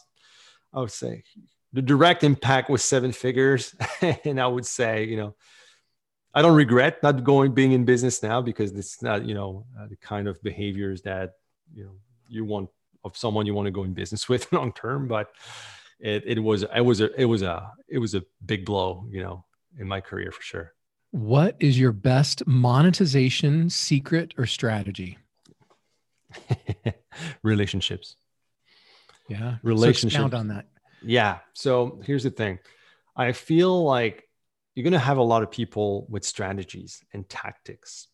i 0.72 0.80
would 0.80 0.90
say 0.90 1.22
the 1.72 1.82
direct 1.82 2.24
impact 2.24 2.70
was 2.70 2.84
seven 2.84 3.12
figures 3.12 3.74
and 4.24 4.40
i 4.40 4.46
would 4.46 4.66
say 4.66 5.04
you 5.04 5.16
know 5.16 5.34
i 6.34 6.42
don't 6.42 6.56
regret 6.56 7.02
not 7.02 7.24
going 7.24 7.52
being 7.52 7.72
in 7.72 7.84
business 7.84 8.22
now 8.22 8.40
because 8.40 8.72
it's 8.72 9.02
not 9.02 9.24
you 9.24 9.34
know 9.34 9.64
uh, 9.78 9.86
the 9.86 9.96
kind 9.96 10.28
of 10.28 10.42
behaviors 10.42 11.02
that 11.02 11.34
you 11.74 11.84
know 11.84 11.92
you 12.28 12.44
want 12.44 12.68
of 13.04 13.16
someone 13.16 13.46
you 13.46 13.54
want 13.54 13.66
to 13.66 13.70
go 13.70 13.84
in 13.84 13.92
business 13.92 14.28
with 14.32 14.52
long 14.52 14.72
term 14.72 15.08
but 15.08 15.30
it, 16.00 16.24
it 16.26 16.38
was 16.40 16.64
it 16.74 16.80
was 16.80 17.00
a 17.00 17.20
it 17.20 17.26
was 17.26 17.42
a 17.42 17.70
it 17.88 17.98
was 17.98 18.14
a 18.14 18.22
big 18.44 18.64
blow 18.64 19.06
you 19.10 19.22
know 19.22 19.44
in 19.78 19.86
my 19.86 20.00
career 20.00 20.32
for 20.32 20.42
sure. 20.42 20.74
What 21.12 21.56
is 21.58 21.78
your 21.78 21.92
best 21.92 22.46
monetization 22.46 23.70
secret 23.70 24.34
or 24.38 24.46
strategy? 24.46 25.18
Relationships. 27.42 28.16
Yeah 29.28 29.56
relationships. 29.62 30.32
so 30.32 30.36
on 30.36 30.48
that 30.48 30.66
yeah. 31.02 31.38
So 31.52 32.00
here's 32.04 32.24
the 32.24 32.30
thing. 32.30 32.58
I 33.16 33.32
feel 33.32 33.84
like 33.84 34.28
you're 34.74 34.84
going 34.84 34.92
to 34.92 34.98
have 34.98 35.18
a 35.18 35.22
lot 35.22 35.42
of 35.42 35.50
people 35.50 36.06
with 36.08 36.24
strategies 36.24 37.02
and 37.12 37.28
tactics. 37.28 38.08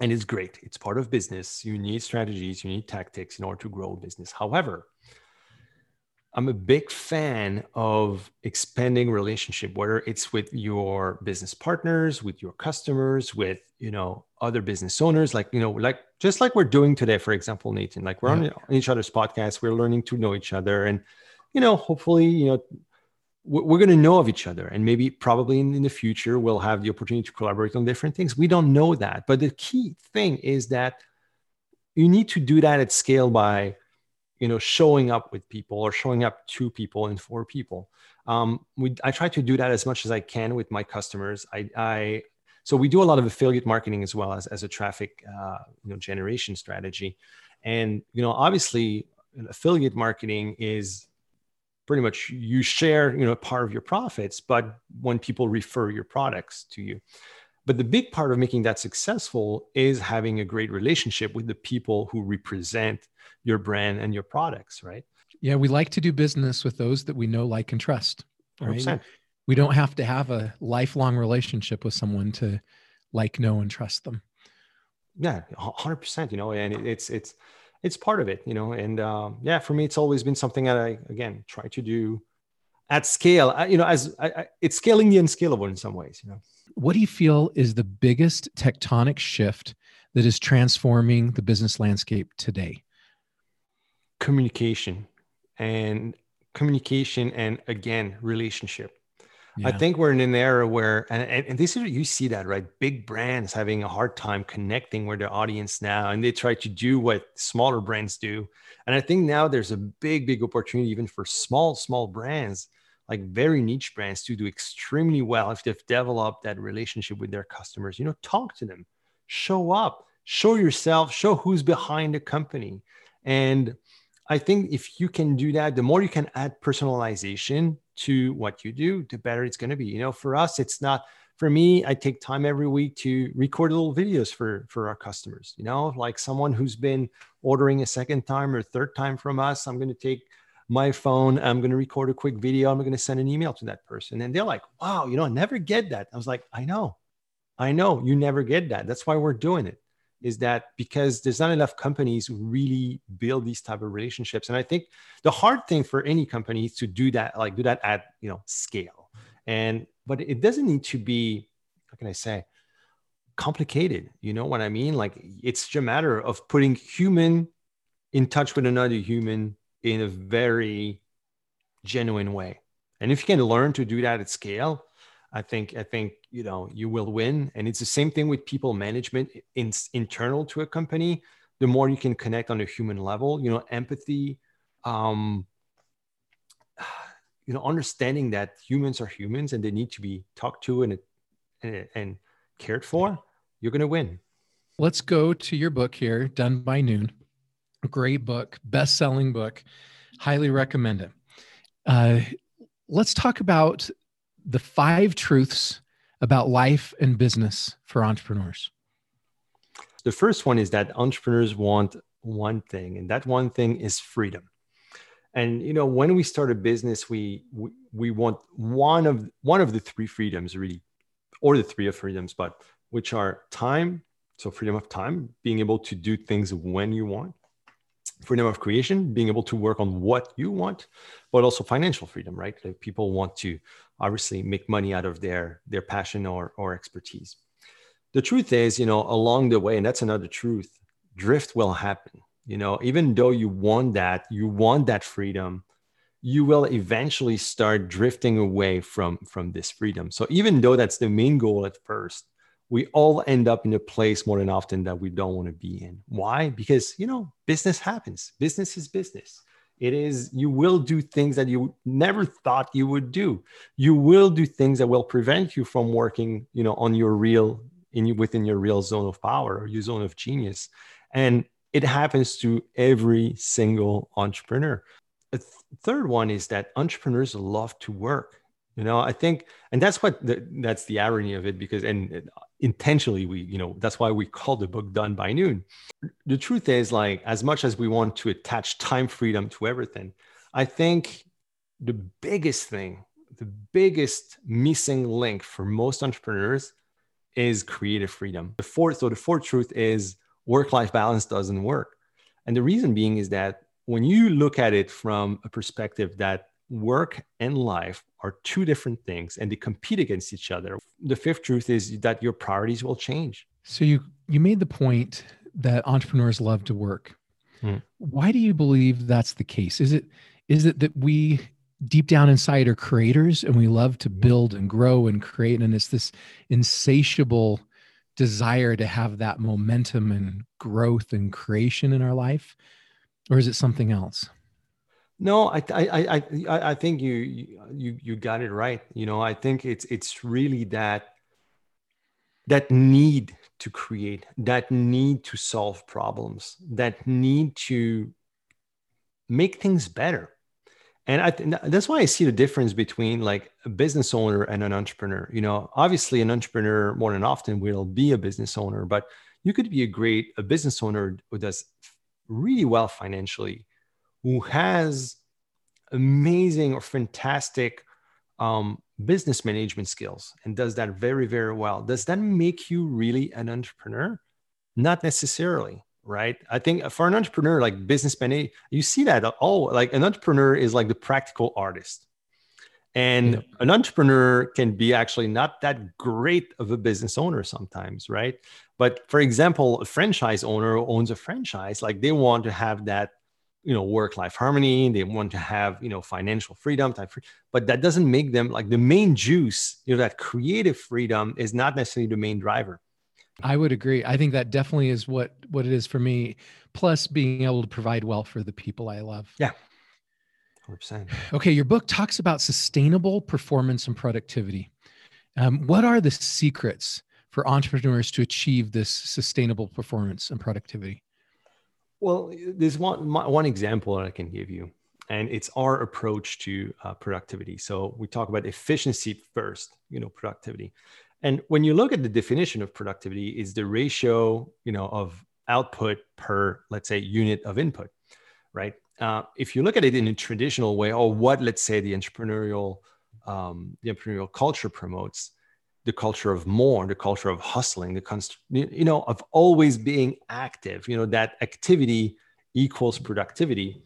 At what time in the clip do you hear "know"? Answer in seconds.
13.90-14.24, 15.58-15.72, 20.18-20.36, 21.60-21.76, 22.46-22.62, 23.96-24.18, 28.72-28.94, 34.48-34.58, 45.90-45.96, 48.22-48.32, 53.26-53.34, 67.26-67.46, 73.38-73.60, 76.38-76.52, 78.54-78.72, 83.78-83.86, 86.30-86.40, 118.06-118.14, 129.98-130.12, 135.64-135.92, 145.16-145.24, 146.64-146.96, 147.72-148.02, 158.28-158.42, 164.34-164.44, 176.42-176.68, 183.50-183.62, 187.54-187.62, 215.72-215.86, 238.86-239.02, 242.56-242.78, 257.06-257.32, 266.62-266.74, 278.84-278.98, 283.58-283.74, 339.04-339.20, 355.42-355.68, 393.74-393.82, 395.88-396.00, 399.94-399.98, 430.00-430.08, 434.72-434.88, 448.84-449.02, 450.96-451.06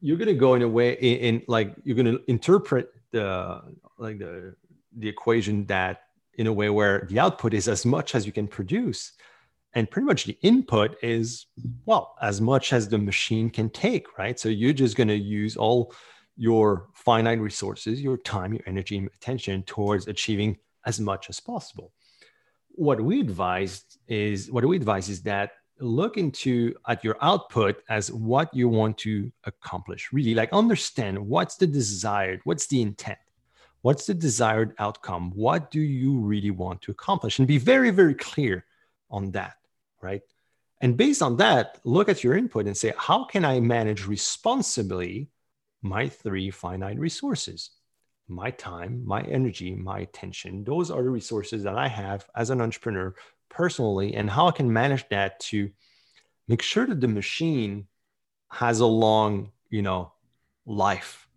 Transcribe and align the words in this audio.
You're 0.00 0.18
going 0.18 0.28
to 0.28 0.34
go 0.34 0.54
in 0.54 0.62
a 0.62 0.68
way 0.68 0.92
in, 0.94 1.16
in 1.18 1.42
like 1.48 1.74
you're 1.84 1.96
going 1.96 2.12
to 2.12 2.20
interpret 2.28 2.90
the 3.12 3.62
like 3.98 4.18
the 4.18 4.54
the 4.96 5.08
equation 5.08 5.66
that 5.66 6.02
in 6.34 6.46
a 6.46 6.52
way 6.52 6.70
where 6.70 7.06
the 7.08 7.18
output 7.18 7.54
is 7.54 7.68
as 7.68 7.86
much 7.86 8.14
as 8.14 8.26
you 8.26 8.32
can 8.32 8.46
produce 8.46 9.12
and 9.74 9.90
pretty 9.90 10.06
much 10.06 10.24
the 10.24 10.38
input 10.42 10.96
is 11.02 11.46
well 11.84 12.16
as 12.20 12.40
much 12.40 12.72
as 12.72 12.88
the 12.88 12.98
machine 12.98 13.48
can 13.50 13.70
take 13.70 14.18
right 14.18 14.38
so 14.38 14.48
you're 14.48 14.72
just 14.72 14.96
going 14.96 15.08
to 15.08 15.16
use 15.16 15.56
all 15.56 15.92
your 16.36 16.88
finite 16.94 17.40
resources 17.40 18.00
your 18.00 18.16
time 18.18 18.52
your 18.52 18.62
energy 18.66 19.06
attention 19.14 19.62
towards 19.62 20.08
achieving 20.08 20.56
as 20.86 21.00
much 21.00 21.28
as 21.28 21.40
possible. 21.40 21.92
What 22.70 23.00
we 23.00 23.20
advise 23.20 23.84
is 24.08 24.50
what 24.50 24.64
we 24.64 24.76
advise 24.76 25.08
is 25.08 25.22
that 25.22 25.52
look 25.78 26.16
into 26.16 26.74
at 26.88 27.04
your 27.04 27.16
output 27.20 27.82
as 27.88 28.10
what 28.10 28.54
you 28.54 28.68
want 28.68 28.96
to 28.98 29.30
accomplish. 29.44 30.12
Really, 30.12 30.34
like 30.34 30.52
understand 30.52 31.18
what's 31.18 31.56
the 31.56 31.66
desired, 31.66 32.40
what's 32.44 32.66
the 32.66 32.80
intent, 32.80 33.18
what's 33.82 34.06
the 34.06 34.14
desired 34.14 34.74
outcome, 34.78 35.32
what 35.34 35.70
do 35.70 35.80
you 35.80 36.18
really 36.18 36.50
want 36.50 36.80
to 36.82 36.92
accomplish, 36.92 37.38
and 37.38 37.48
be 37.48 37.58
very, 37.58 37.90
very 37.90 38.14
clear 38.14 38.64
on 39.10 39.32
that, 39.32 39.56
right? 40.00 40.22
And 40.80 40.96
based 40.96 41.22
on 41.22 41.36
that, 41.38 41.78
look 41.84 42.08
at 42.08 42.22
your 42.22 42.36
input 42.36 42.66
and 42.66 42.76
say, 42.76 42.92
how 42.98 43.24
can 43.24 43.44
I 43.44 43.60
manage 43.60 44.06
responsibly 44.06 45.30
my 45.82 46.08
three 46.08 46.50
finite 46.50 46.98
resources? 46.98 47.70
My 48.28 48.50
time, 48.50 49.02
my 49.04 49.22
energy, 49.22 49.74
my 49.74 50.00
attention. 50.00 50.64
Those 50.64 50.90
are 50.90 51.02
the 51.02 51.10
resources 51.10 51.62
that 51.62 51.76
I 51.76 51.88
have 51.88 52.26
as 52.34 52.50
an 52.50 52.60
entrepreneur 52.60 53.14
personally, 53.48 54.14
and 54.14 54.28
how 54.28 54.48
I 54.48 54.52
can 54.52 54.72
manage 54.72 55.08
that 55.10 55.40
to 55.40 55.70
make 56.48 56.62
sure 56.62 56.86
that 56.86 57.00
the 57.00 57.08
machine 57.08 57.86
has 58.50 58.80
a 58.80 58.86
long, 58.86 59.52
you 59.70 59.82
know, 59.82 60.12
life. 60.66 61.28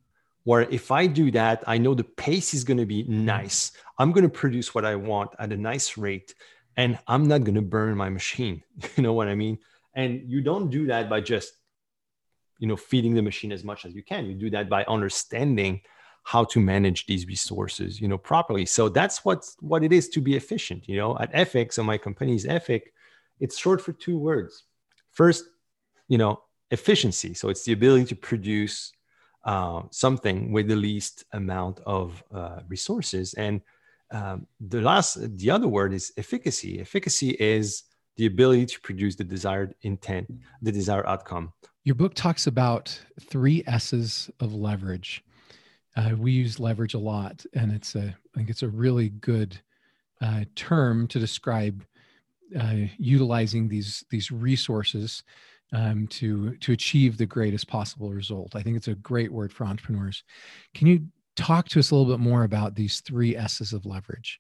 Where 0.44 0.62
if 0.62 0.92
I 0.92 1.06
do 1.06 1.32
that, 1.32 1.64
I 1.68 1.78
know 1.78 1.94
the 1.94 2.04
pace 2.04 2.54
is 2.54 2.64
going 2.64 2.78
to 2.78 2.86
be 2.86 3.04
nice. 3.04 3.72
I'm 3.98 4.12
going 4.12 4.24
to 4.24 4.30
produce 4.30 4.74
what 4.74 4.86
I 4.86 4.96
want 4.96 5.32
at 5.38 5.52
a 5.52 5.58
nice 5.58 5.98
rate, 5.98 6.34
and 6.76 6.98
I'm 7.08 7.28
not 7.28 7.44
going 7.44 7.56
to 7.56 7.62
burn 7.62 7.96
my 7.96 8.10
machine. 8.10 8.64
You 8.96 9.04
know 9.04 9.14
what 9.14 9.28
I 9.28 9.36
mean? 9.36 9.60
And 9.94 10.30
you 10.30 10.42
don't 10.42 10.70
do 10.70 10.88
that 10.88 11.10
by 11.10 11.22
just, 11.22 11.54
you 12.58 12.68
know, 12.68 12.78
feeding 12.78 13.14
the 13.14 13.22
machine 13.22 13.52
as 13.52 13.64
much 13.64 13.86
as 13.86 13.94
you 13.94 14.04
can. 14.04 14.26
You 14.26 14.34
do 14.34 14.50
that 14.52 14.70
by 14.70 14.84
understanding 14.86 15.82
how 16.32 16.44
to 16.44 16.60
manage 16.60 17.08
these 17.08 17.26
resources 17.26 18.00
you 18.02 18.08
know 18.08 18.18
properly. 18.32 18.66
So 18.66 18.88
that's 19.00 19.26
what 19.26 19.40
what 19.72 19.82
it 19.84 19.92
is 20.00 20.06
to 20.10 20.20
be 20.22 20.34
efficient 20.36 20.88
you 20.90 20.98
know. 21.00 21.18
At 21.24 21.34
Effic 21.34 21.74
so 21.74 21.82
my 21.84 21.98
company's 21.98 22.46
Effic 22.46 22.84
it's 23.40 23.58
short 23.58 23.80
for 23.82 23.94
two 23.94 24.18
words. 24.30 24.54
First 25.12 25.44
you 26.08 26.20
know 26.22 26.34
efficiency. 26.70 27.34
So 27.34 27.50
it's 27.50 27.64
the 27.64 27.74
ability 27.80 28.06
to 28.14 28.16
produce 28.16 28.76
uh, 29.44 29.82
something 29.90 30.52
with 30.52 30.68
the 30.68 30.76
least 30.76 31.26
amount 31.34 31.80
of 31.86 32.24
uh, 32.32 32.60
resources. 32.68 33.34
And 33.34 33.62
um, 34.12 34.46
the 34.74 34.82
last 34.82 35.10
the 35.42 35.50
other 35.50 35.68
word 35.68 35.94
is 35.94 36.14
efficacy. 36.16 36.80
Efficacy 36.80 37.32
is 37.56 37.66
the 38.18 38.28
ability 38.28 38.68
to 38.74 38.80
produce 38.82 39.16
the 39.16 39.24
desired 39.36 39.74
intent 39.82 40.26
the 40.62 40.72
desired 40.72 41.08
outcome. 41.08 41.54
Your 41.86 41.96
book 41.96 42.14
talks 42.14 42.46
about 42.46 42.86
three 43.32 43.64
s's 43.66 44.30
of 44.40 44.54
leverage 44.54 45.24
uh, 45.96 46.12
we 46.18 46.32
use 46.32 46.60
leverage 46.60 46.94
a 46.94 47.00
lot, 47.00 47.46
and 47.54 47.72
it's 47.72 47.96
a 47.96 48.16
I 48.34 48.38
think 48.38 48.50
it's 48.50 48.64
a 48.64 48.70
really 48.70 49.10
good 49.10 49.60
uh, 50.22 50.46
term 50.56 51.08
to 51.08 51.20
describe 51.20 51.84
uh, 52.60 52.76
utilizing 52.98 53.68
these 53.68 54.04
these 54.10 54.32
resources 54.32 55.24
um, 55.74 56.08
to 56.08 56.56
to 56.58 56.72
achieve 56.72 57.18
the 57.18 57.26
greatest 57.26 57.68
possible 57.68 58.12
result. 58.12 58.56
I 58.56 58.62
think 58.62 58.78
it's 58.78 58.88
a 58.88 58.96
great 58.96 59.32
word 59.32 59.54
for 59.54 59.66
entrepreneurs. 59.66 60.24
Can 60.74 60.88
you 60.88 61.08
talk 61.36 61.70
to 61.70 61.80
us 61.80 61.92
a 61.92 61.96
little 61.96 62.12
bit 62.12 62.22
more 62.22 62.44
about 62.44 62.76
these 62.76 63.02
three 63.02 63.36
S's 63.36 63.74
of 63.74 63.86
leverage? 63.86 64.40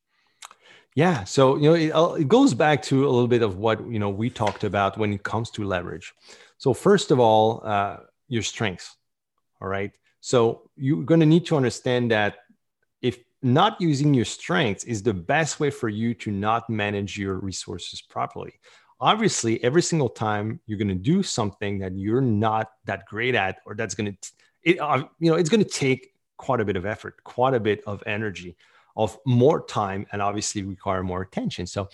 Yeah, 0.95 1.23
so 1.23 1.55
you 1.55 1.69
know 1.69 1.75
it, 1.75 2.21
it 2.21 2.27
goes 2.27 2.53
back 2.53 2.81
to 2.83 3.07
a 3.07 3.09
little 3.09 3.27
bit 3.27 3.41
of 3.41 3.57
what 3.57 3.79
you 3.89 3.99
know 3.99 4.09
we 4.09 4.29
talked 4.29 4.63
about 4.63 4.97
when 4.97 5.13
it 5.13 5.23
comes 5.23 5.49
to 5.51 5.63
leverage. 5.63 6.13
So 6.57 6.73
first 6.73 7.11
of 7.11 7.19
all, 7.19 7.61
uh, 7.63 7.97
your 8.27 8.43
strengths. 8.43 8.95
All 9.61 9.67
right. 9.67 9.91
So 10.21 10.69
you're 10.75 11.03
going 11.03 11.19
to 11.19 11.25
need 11.25 11.45
to 11.47 11.57
understand 11.57 12.11
that 12.11 12.37
if 13.01 13.19
not 13.41 13.79
using 13.79 14.13
your 14.13 14.25
strengths 14.25 14.83
is 14.83 15.01
the 15.01 15.13
best 15.13 15.59
way 15.59 15.69
for 15.69 15.89
you 15.89 16.13
to 16.15 16.31
not 16.31 16.69
manage 16.69 17.17
your 17.17 17.35
resources 17.35 18.01
properly. 18.01 18.59
Obviously 18.99 19.63
every 19.63 19.81
single 19.81 20.09
time 20.09 20.59
you're 20.65 20.77
going 20.77 20.89
to 20.89 20.95
do 20.95 21.23
something 21.23 21.79
that 21.79 21.95
you're 21.95 22.21
not 22.21 22.71
that 22.85 23.05
great 23.05 23.35
at 23.35 23.59
or 23.65 23.75
that's 23.75 23.95
going 23.95 24.11
to 24.11 24.31
it 24.63 24.77
uh, 24.79 25.03
you 25.19 25.31
know 25.31 25.37
it's 25.37 25.49
going 25.49 25.63
to 25.63 25.69
take 25.69 26.13
quite 26.35 26.59
a 26.59 26.65
bit 26.65 26.75
of 26.75 26.85
effort 26.85 27.23
quite 27.23 27.53
a 27.53 27.59
bit 27.61 27.81
of 27.87 28.03
energy 28.05 28.57
of 28.99 29.17
more 29.25 29.65
time 29.65 30.05
and 30.11 30.21
obviously 30.21 30.61
require 30.61 31.03
more 31.03 31.21
attention. 31.21 31.65
So 31.65 31.87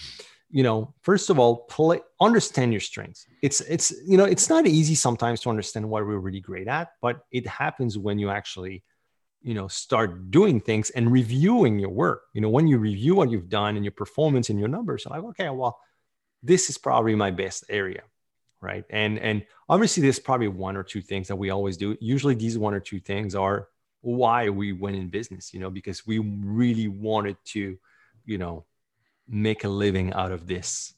you 0.56 0.64
know 0.64 0.94
first 1.02 1.30
of 1.30 1.38
all 1.38 1.54
play 1.76 2.00
understand 2.22 2.72
your 2.72 2.80
strengths. 2.80 3.28
It's 3.42 3.60
it's 3.60 3.94
you 4.08 4.16
know 4.18 4.24
it's 4.24 4.50
not 4.50 4.66
easy 4.66 4.96
sometimes 4.96 5.42
to 5.42 5.50
understand 5.50 5.88
what 5.90 6.08
we're 6.08 6.26
really 6.28 6.40
great 6.40 6.70
at 6.70 6.94
but 7.02 7.26
it 7.30 7.46
happens 7.46 7.98
when 7.98 8.18
you 8.20 8.30
actually 8.30 8.82
you 9.42 9.54
know 9.54 9.68
start 9.68 10.32
doing 10.32 10.62
things 10.62 10.92
and 10.92 11.12
reviewing 11.12 11.78
your 11.78 11.90
work. 11.90 12.22
You 12.34 12.40
know 12.40 12.50
when 12.50 12.68
you 12.70 12.78
review 12.78 13.16
what 13.16 13.30
you've 13.32 13.50
done 13.50 13.76
and 13.76 13.84
your 13.84 13.92
performance 14.04 14.50
and 14.50 14.58
your 14.58 14.70
numbers 14.70 15.06
like 15.06 15.26
okay 15.32 15.50
well 15.50 15.78
this 16.42 16.70
is 16.70 16.78
probably 16.78 17.16
my 17.16 17.32
best 17.32 17.66
area 17.70 18.04
right? 18.62 18.86
And 18.90 19.20
and 19.20 19.46
obviously 19.68 20.02
there's 20.04 20.20
probably 20.20 20.48
one 20.48 20.78
or 20.78 20.84
two 20.84 21.02
things 21.02 21.28
that 21.28 21.36
we 21.36 21.50
always 21.50 21.76
do. 21.78 21.98
Usually 22.00 22.34
these 22.34 22.58
one 22.58 22.74
or 22.74 22.80
two 22.80 23.02
things 23.02 23.36
are 23.36 23.68
why 24.02 24.50
we 24.50 24.72
went 24.72 24.96
in 24.96 25.10
business 25.10 25.54
you 25.54 25.60
know 25.60 25.72
because 25.72 26.08
we 26.08 26.20
really 26.20 26.88
wanted 26.88 27.36
to 27.44 27.78
you 28.26 28.38
know 28.38 28.64
make 29.28 29.64
a 29.64 29.70
living 29.70 30.14
out 30.14 30.32
of 30.32 30.48
this 30.48 30.94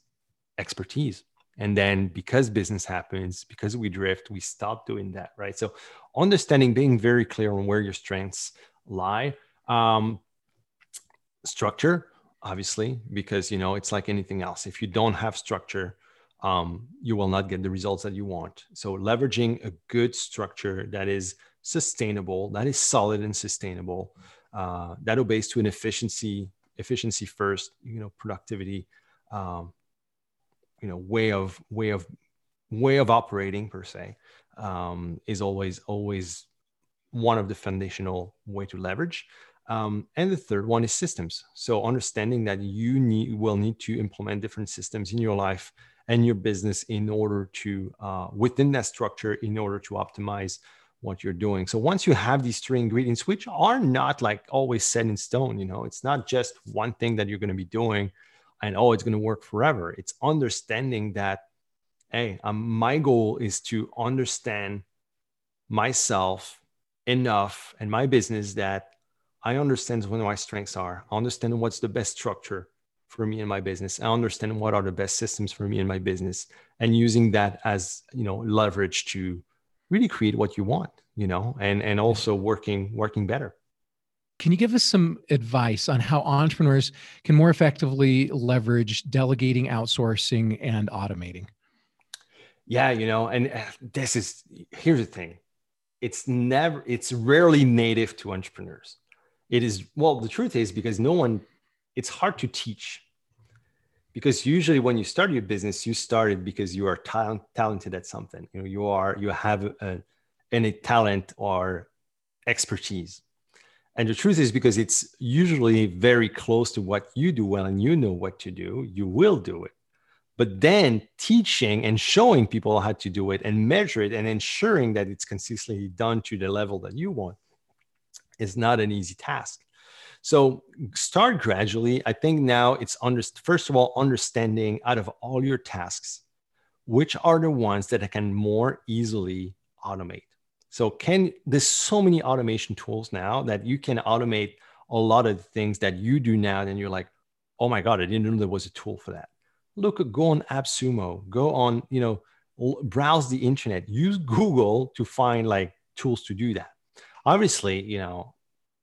expertise 0.58 1.24
and 1.58 1.78
then 1.78 2.08
because 2.08 2.50
business 2.50 2.86
happens 2.86 3.44
because 3.44 3.78
we 3.78 3.90
drift 3.90 4.30
we 4.30 4.40
stop 4.40 4.86
doing 4.86 5.12
that 5.12 5.32
right 5.38 5.58
so 5.58 5.74
understanding 6.16 6.74
being 6.74 7.00
very 7.00 7.26
clear 7.26 7.54
on 7.54 7.66
where 7.66 7.82
your 7.82 7.94
strengths 7.94 8.54
lie 8.88 9.34
um, 9.68 10.20
structure 11.46 12.08
obviously, 12.48 13.00
because 13.14 13.52
you 13.52 13.58
know 13.58 13.76
it's 13.76 13.92
like 13.92 14.10
anything 14.10 14.42
else. 14.42 14.68
If 14.68 14.82
you 14.82 14.88
don't 14.88 15.14
have 15.14 15.36
structure, 15.36 15.98
um, 16.42 16.88
you 17.02 17.16
will 17.16 17.28
not 17.28 17.50
get 17.50 17.64
the 17.64 17.70
results 17.70 18.04
that 18.04 18.14
you 18.14 18.26
want. 18.26 18.66
So 18.74 18.96
leveraging 18.96 19.66
a 19.66 19.74
good 19.88 20.16
structure 20.16 20.88
that 20.92 21.08
is 21.08 21.36
sustainable, 21.62 22.50
that 22.52 22.68
is 22.68 22.80
solid 22.80 23.22
and 23.22 23.36
sustainable, 23.36 24.14
uh, 24.54 24.96
that 25.04 25.20
obeys 25.20 25.48
to 25.50 25.60
an 25.60 25.66
efficiency, 25.66 26.50
efficiency 26.78 27.26
first, 27.26 27.72
you 27.84 28.00
know, 28.00 28.12
productivity, 28.18 28.88
um, 29.32 29.74
you 30.82 30.88
know, 30.88 30.98
way 30.98 31.32
of 31.32 31.62
way 31.70 31.90
of 31.90 32.06
way 32.70 32.98
of 32.98 33.10
operating 33.10 33.70
per 33.70 33.84
se, 33.84 34.16
um, 34.58 35.20
is 35.26 35.42
always 35.42 35.80
always 35.80 36.46
one 37.12 37.38
of 37.38 37.48
the 37.48 37.56
foundational 37.56 38.36
way 38.46 38.66
to 38.66 38.78
leverage. 38.78 39.26
Um, 39.70 40.08
and 40.16 40.32
the 40.32 40.38
third 40.38 40.66
one 40.66 40.84
is 40.84 40.94
systems. 40.94 41.44
So 41.54 41.84
understanding 41.84 42.46
that 42.46 42.62
you 42.62 43.00
need 43.00 43.34
will 43.38 43.58
need 43.58 43.80
to 43.80 44.00
implement 44.00 44.42
different 44.42 44.70
systems 44.70 45.12
in 45.12 45.18
your 45.18 45.36
life 45.36 45.74
and 46.08 46.26
your 46.26 46.36
business 46.36 46.84
in 46.84 47.10
order 47.10 47.50
to 47.52 47.94
uh, 48.00 48.28
within 48.34 48.72
that 48.72 48.86
structure 48.86 49.34
in 49.36 49.58
order 49.58 49.80
to 49.80 49.96
optimize 49.96 50.60
what 51.02 51.24
you're 51.24 51.34
doing. 51.34 51.68
So 51.68 51.78
once 51.78 52.08
you 52.08 52.14
have 52.14 52.44
these 52.44 52.60
three 52.60 52.80
ingredients, 52.80 53.28
which 53.28 53.48
are 53.48 53.80
not 53.80 54.22
like 54.22 54.46
always 54.50 54.84
set 54.84 55.06
in 55.06 55.18
stone, 55.18 55.60
you 55.60 55.66
know, 55.66 55.84
it's 55.84 56.04
not 56.04 56.28
just 56.28 56.54
one 56.66 56.94
thing 56.94 57.16
that 57.18 57.28
you're 57.28 57.40
going 57.40 57.50
to 57.50 57.56
be 57.56 57.66
doing 57.66 58.12
and 58.62 58.76
oh, 58.76 58.92
it's 58.94 59.04
going 59.04 59.14
to 59.14 59.20
work 59.20 59.44
forever. 59.44 59.92
It's 59.92 60.14
understanding 60.22 61.14
that, 61.14 61.42
hey, 62.10 62.40
um, 62.44 62.68
my 62.68 62.98
goal 62.98 63.38
is 63.38 63.62
to 63.62 63.92
understand 63.98 64.84
myself 65.70 66.60
enough 67.06 67.76
and 67.80 67.92
my 67.92 68.08
business 68.08 68.56
that 68.56 68.90
I 69.44 69.58
understand 69.58 70.06
what 70.06 70.20
my 70.20 70.36
strengths 70.36 70.76
are. 70.76 71.06
I 71.12 71.16
understand 71.16 71.60
what's 71.60 71.80
the 71.80 71.90
best 71.90 72.14
structure 72.14 72.68
for 73.08 73.26
me 73.26 73.40
and 73.40 73.48
my 73.48 73.62
business. 73.62 74.00
I 74.00 74.08
understand 74.08 74.60
what 74.60 74.74
are 74.74 74.82
the 74.82 74.92
best 74.92 75.18
systems 75.18 75.52
for 75.52 75.68
me 75.68 75.80
and 75.80 75.88
my 75.88 76.00
business, 76.00 76.48
and 76.80 76.98
using 76.98 77.32
that 77.32 77.60
as 77.64 78.04
you 78.14 78.24
know 78.24 78.38
leverage 78.38 79.06
to 79.06 79.42
really 79.90 80.08
create 80.08 80.36
what 80.36 80.58
you 80.58 80.64
want. 80.64 80.92
You 81.16 81.28
know, 81.28 81.58
and 81.60 81.82
and 81.82 82.00
also 82.00 82.36
working 82.36 82.96
working 82.96 83.26
better. 83.26 83.56
Can 84.40 84.52
you 84.52 84.58
give 84.58 84.76
us 84.76 84.84
some 84.84 85.18
advice 85.32 85.90
on 85.90 86.00
how 86.00 86.22
entrepreneurs 86.22 86.92
can 87.24 87.34
more 87.34 87.50
effectively 87.50 88.28
leverage 88.28 89.10
delegating, 89.10 89.66
outsourcing, 89.66 90.60
and 90.62 90.92
automating? 90.92 91.48
Yeah, 92.68 92.92
you 92.92 93.08
know, 93.08 93.30
and 93.30 93.52
uh, 93.52 93.62
this 93.82 94.16
is 94.16 94.44
here's 94.72 95.00
the 95.00 95.06
thing. 95.06 95.40
It's 96.02 96.28
never 96.28 96.84
it's 96.86 97.12
rarely 97.12 97.66
native 97.66 98.16
to 98.18 98.34
entrepreneurs 98.34 98.98
it 99.50 99.64
is 99.64 99.86
well 99.96 100.20
the 100.20 100.28
truth 100.28 100.56
is 100.56 100.72
because 100.72 101.00
no 101.00 101.14
one 101.14 101.42
it's 101.96 102.10
hard 102.10 102.38
to 102.40 102.48
teach 102.48 103.04
because 104.18 104.48
usually 104.48 104.80
when 104.80 104.98
you 104.98 105.04
start 105.04 105.30
your 105.30 105.44
business 105.44 105.86
you 105.86 105.94
started 105.94 106.44
because 106.44 106.76
you 106.76 106.88
are 106.88 106.98
talent, 106.98 107.44
talented 107.54 107.94
at 107.94 108.08
something. 108.08 108.48
You 108.52 108.60
know 108.60 108.66
you 108.66 108.88
are 108.88 109.16
you 109.20 109.30
have 109.30 109.64
a, 109.80 110.02
any 110.52 110.72
talent 110.72 111.34
or 111.38 111.90
expertise. 112.48 113.22
And 113.96 114.10
the 114.10 114.16
truth 114.16 114.40
is 114.40 114.52
because 114.52 114.80
it's 114.80 115.16
usually 115.20 115.86
very 115.86 116.30
close 116.30 116.72
to 116.72 116.82
what 116.82 117.10
you 117.14 117.32
do 117.32 117.46
well 117.46 117.66
and 117.66 117.80
you 117.80 117.96
know 117.96 118.12
what 118.12 118.40
to 118.40 118.50
do 118.50 118.88
you 118.92 119.06
will 119.06 119.38
do 119.38 119.66
it. 119.66 119.74
But 120.36 120.62
then 120.62 121.08
teaching 121.20 121.86
and 121.86 122.00
showing 122.00 122.48
people 122.48 122.80
how 122.80 122.94
to 122.94 123.10
do 123.12 123.30
it 123.30 123.42
and 123.46 123.68
measure 123.68 124.02
it 124.02 124.14
and 124.14 124.28
ensuring 124.28 124.94
that 124.94 125.08
it's 125.10 125.26
consistently 125.26 125.90
done 125.90 126.24
to 126.24 126.40
the 126.40 126.50
level 126.60 126.80
that 126.80 126.98
you 126.98 127.12
want 127.12 127.38
is 128.40 128.58
not 128.58 128.80
an 128.80 128.92
easy 128.92 129.14
task. 129.14 129.60
So 130.28 130.64
start 130.94 131.40
gradually. 131.40 132.02
I 132.06 132.12
think 132.12 132.42
now 132.42 132.74
it's 132.74 132.98
under, 133.02 133.22
first 133.44 133.70
of 133.70 133.78
all, 133.78 133.94
understanding 133.96 134.82
out 134.84 134.98
of 134.98 135.08
all 135.22 135.42
your 135.42 135.58
tasks, 135.58 136.24
which 136.84 137.16
are 137.24 137.40
the 137.40 137.50
ones 137.50 137.88
that 137.88 138.04
I 138.04 138.08
can 138.08 138.34
more 138.34 138.82
easily 138.90 139.56
automate. 139.86 140.28
So 140.70 140.90
can 140.90 141.32
there's 141.46 141.66
so 141.66 142.02
many 142.02 142.22
automation 142.22 142.76
tools 142.76 143.14
now 143.14 143.42
that 143.44 143.66
you 143.66 143.80
can 143.80 144.00
automate 144.00 144.56
a 144.90 144.98
lot 144.98 145.28
of 145.28 145.46
things 145.46 145.80
that 145.80 145.96
you 145.96 146.20
do 146.20 146.36
now. 146.36 146.60
And 146.60 146.78
you're 146.78 146.90
like, 146.90 147.08
oh 147.58 147.70
my 147.70 147.80
God, 147.80 148.02
I 148.02 148.06
didn't 148.06 148.24
know 148.24 148.36
there 148.36 148.50
was 148.50 148.66
a 148.66 148.72
tool 148.72 148.98
for 148.98 149.12
that. 149.12 149.30
Look, 149.78 150.12
go 150.12 150.28
on 150.32 150.42
AppSumo, 150.52 151.30
go 151.30 151.54
on, 151.54 151.84
you 151.90 152.02
know, 152.02 152.22
browse 152.84 153.30
the 153.30 153.38
internet, 153.38 153.88
use 153.88 154.18
Google 154.18 154.88
to 154.98 155.06
find 155.06 155.48
like 155.48 155.72
tools 155.96 156.24
to 156.24 156.34
do 156.34 156.54
that 156.56 156.72
obviously 157.28 157.82
you 157.82 157.98
know 157.98 158.34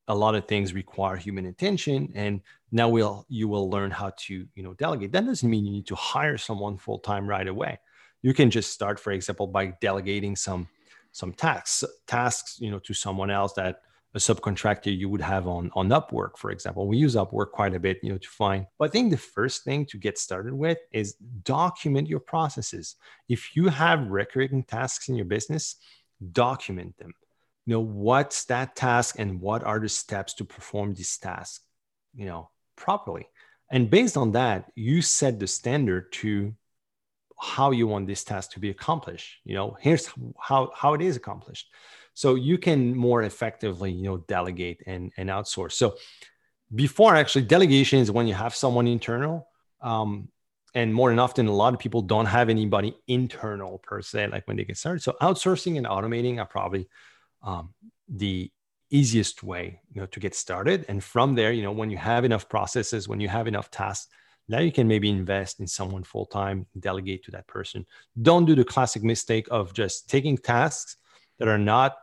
a 0.08 0.14
lot 0.14 0.34
of 0.34 0.46
things 0.46 0.74
require 0.74 1.16
human 1.16 1.46
attention 1.46 2.12
and 2.14 2.40
now 2.72 2.88
we'll 2.88 3.24
you 3.28 3.48
will 3.48 3.70
learn 3.70 3.90
how 3.90 4.12
to 4.18 4.46
you 4.54 4.62
know 4.62 4.74
delegate. 4.74 5.12
That 5.12 5.26
doesn't 5.26 5.48
mean 5.48 5.64
you 5.64 5.72
need 5.72 5.86
to 5.86 5.94
hire 5.94 6.36
someone 6.36 6.76
full 6.76 6.98
time 6.98 7.26
right 7.26 7.46
away. 7.46 7.78
You 8.22 8.34
can 8.34 8.50
just 8.50 8.72
start 8.72 8.98
for 9.00 9.12
example 9.12 9.46
by 9.46 9.74
delegating 9.80 10.36
some 10.36 10.68
some 11.12 11.32
tasks 11.32 11.84
tasks 12.06 12.58
you 12.60 12.70
know 12.70 12.80
to 12.80 12.92
someone 12.92 13.30
else 13.30 13.52
that 13.54 13.82
a 14.14 14.18
subcontractor 14.18 14.96
you 14.96 15.08
would 15.08 15.20
have 15.20 15.46
on 15.46 15.70
on 15.74 15.88
upwork 15.88 16.36
for 16.36 16.50
example. 16.50 16.86
We 16.86 16.96
use 16.96 17.14
upwork 17.14 17.52
quite 17.52 17.74
a 17.74 17.80
bit 17.80 17.98
you 18.02 18.10
know 18.10 18.18
to 18.18 18.28
find 18.28 18.66
but 18.78 18.86
i 18.86 18.92
think 18.92 19.10
the 19.10 19.16
first 19.16 19.64
thing 19.64 19.86
to 19.86 19.96
get 19.96 20.18
started 20.18 20.52
with 20.52 20.78
is 20.92 21.14
document 21.44 22.08
your 22.08 22.20
processes. 22.20 22.96
If 23.28 23.56
you 23.56 23.68
have 23.68 24.08
recurring 24.08 24.64
tasks 24.64 25.08
in 25.08 25.14
your 25.14 25.26
business 25.26 25.76
document 26.32 26.96
them 26.98 27.12
you 27.66 27.74
know 27.74 27.80
what's 27.80 28.44
that 28.44 28.76
task 28.76 29.16
and 29.18 29.40
what 29.40 29.64
are 29.64 29.80
the 29.80 29.88
steps 29.88 30.34
to 30.34 30.44
perform 30.44 30.94
this 30.94 31.18
task 31.18 31.62
you 32.14 32.26
know 32.26 32.50
properly? 32.76 33.28
And 33.70 33.90
based 33.90 34.16
on 34.16 34.32
that 34.32 34.70
you 34.74 35.02
set 35.02 35.38
the 35.40 35.46
standard 35.46 36.12
to 36.12 36.54
how 37.40 37.72
you 37.72 37.86
want 37.86 38.06
this 38.06 38.24
task 38.24 38.52
to 38.52 38.60
be 38.60 38.70
accomplished 38.70 39.38
you 39.44 39.54
know? 39.54 39.76
Here's 39.80 40.10
how 40.38 40.70
how 40.74 40.94
it 40.94 41.02
is 41.02 41.16
accomplished. 41.16 41.68
So 42.14 42.36
you 42.36 42.58
can 42.58 42.96
more 42.96 43.22
effectively 43.22 43.92
you 43.92 44.04
know 44.04 44.18
delegate 44.18 44.82
and 44.86 45.12
and 45.16 45.28
outsource. 45.28 45.72
So 45.72 45.96
before 46.74 47.14
actually 47.14 47.42
delegation 47.42 47.98
is 48.00 48.10
when 48.10 48.26
you 48.26 48.34
have 48.34 48.54
someone 48.54 48.86
internal 48.86 49.48
um, 49.80 50.28
and 50.74 50.92
more 50.92 51.10
than 51.10 51.18
often 51.18 51.46
a 51.46 51.52
lot 51.52 51.72
of 51.72 51.78
people 51.78 52.02
don't 52.02 52.26
have 52.26 52.48
anybody 52.48 52.96
internal 53.06 53.78
per 53.78 54.02
se 54.02 54.28
like 54.28 54.46
when 54.48 54.56
they 54.56 54.64
get 54.64 54.76
started. 54.76 55.02
So 55.02 55.14
outsourcing 55.22 55.76
and 55.76 55.86
automating 55.86 56.38
are 56.38 56.46
probably 56.46 56.88
um, 57.44 57.74
the 58.08 58.50
easiest 58.90 59.42
way 59.42 59.80
you 59.92 60.00
know 60.00 60.06
to 60.06 60.20
get 60.20 60.34
started 60.34 60.84
and 60.88 61.02
from 61.02 61.34
there 61.34 61.52
you 61.52 61.62
know 61.62 61.72
when 61.72 61.90
you 61.90 61.96
have 61.96 62.24
enough 62.24 62.48
processes 62.48 63.08
when 63.08 63.18
you 63.18 63.28
have 63.28 63.48
enough 63.48 63.70
tasks 63.70 64.08
Now 64.48 64.60
you 64.60 64.72
can 64.72 64.86
maybe 64.86 65.08
invest 65.08 65.60
in 65.60 65.66
someone 65.66 66.04
full 66.04 66.26
time, 66.26 66.66
delegate 66.78 67.24
to 67.24 67.30
that 67.32 67.46
person. 67.46 67.86
Don't 68.20 68.44
do 68.44 68.54
the 68.54 68.64
classic 68.64 69.02
mistake 69.02 69.46
of 69.50 69.72
just 69.72 70.10
taking 70.10 70.36
tasks 70.36 70.96
that 71.38 71.48
are 71.48 71.58
not 71.58 71.96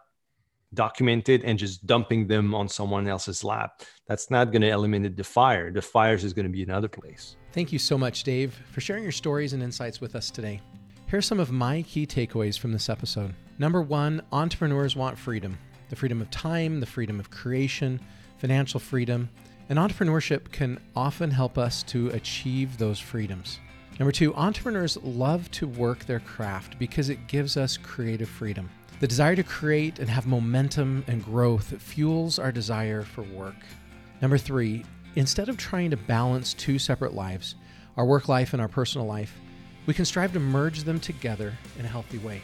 documented 0.74 1.44
and 1.44 1.60
just 1.60 1.86
dumping 1.86 2.28
them 2.28 2.56
on 2.56 2.68
someone 2.68 3.08
else's 3.08 3.44
lap. 3.44 3.82
That's 4.08 4.32
not 4.32 4.52
going 4.52 4.62
to 4.62 4.70
eliminate 4.70 5.18
the 5.18 5.24
fire. 5.24 5.72
The 5.72 5.82
fires 5.82 6.24
is 6.24 6.34
going 6.34 6.46
to 6.46 6.52
be 6.52 6.64
another 6.64 6.88
place. 6.88 7.36
Thank 7.52 7.72
you 7.72 7.80
so 7.80 7.98
much, 7.98 8.24
Dave, 8.24 8.58
for 8.72 8.82
sharing 8.82 9.04
your 9.04 9.12
stories 9.12 9.54
and 9.54 9.62
insights 9.62 10.00
with 10.00 10.16
us 10.16 10.32
today. 10.32 10.62
Here 11.12 11.18
are 11.18 11.22
some 11.22 11.42
of 11.42 11.52
my 11.52 11.82
key 11.82 12.08
takeaways 12.08 12.58
from 12.58 12.72
this 12.72 12.88
episode. 12.88 13.34
Number 13.60 13.82
one, 13.82 14.22
entrepreneurs 14.32 14.96
want 14.96 15.18
freedom 15.18 15.58
the 15.90 15.96
freedom 15.98 16.22
of 16.22 16.32
time, 16.32 16.80
the 16.80 16.86
freedom 16.86 17.20
of 17.20 17.30
creation, 17.30 18.00
financial 18.38 18.80
freedom, 18.80 19.30
and 19.68 19.78
entrepreneurship 19.78 20.54
can 20.54 20.80
often 20.96 21.30
help 21.30 21.58
us 21.58 21.84
to 21.84 22.08
achieve 22.12 22.78
those 22.78 22.98
freedoms. 22.98 23.60
Number 24.00 24.14
two, 24.14 24.34
entrepreneurs 24.36 24.96
love 25.04 25.52
to 25.52 25.68
work 25.68 26.06
their 26.06 26.22
craft 26.22 26.80
because 26.80 27.10
it 27.10 27.28
gives 27.28 27.58
us 27.58 27.76
creative 27.76 28.30
freedom. 28.30 28.70
The 29.02 29.08
desire 29.08 29.36
to 29.36 29.44
create 29.44 30.00
and 30.00 30.10
have 30.10 30.28
momentum 30.28 31.04
and 31.08 31.22
growth 31.26 31.82
fuels 31.82 32.40
our 32.40 32.54
desire 32.54 33.02
for 33.02 33.24
work. 33.24 33.58
Number 34.22 34.38
three, 34.38 34.86
instead 35.18 35.50
of 35.50 35.58
trying 35.58 35.92
to 35.92 35.98
balance 35.98 36.54
two 36.54 36.80
separate 36.80 37.14
lives, 37.14 37.56
our 37.98 38.06
work 38.06 38.30
life 38.30 38.54
and 38.54 38.62
our 38.62 38.70
personal 38.70 39.08
life, 39.08 39.36
we 39.86 39.94
can 39.94 40.06
strive 40.06 40.34
to 40.34 40.40
merge 40.40 40.84
them 40.84 41.00
together 41.00 41.58
in 41.78 41.86
a 41.86 41.90
healthy 41.90 42.18
way. 42.18 42.42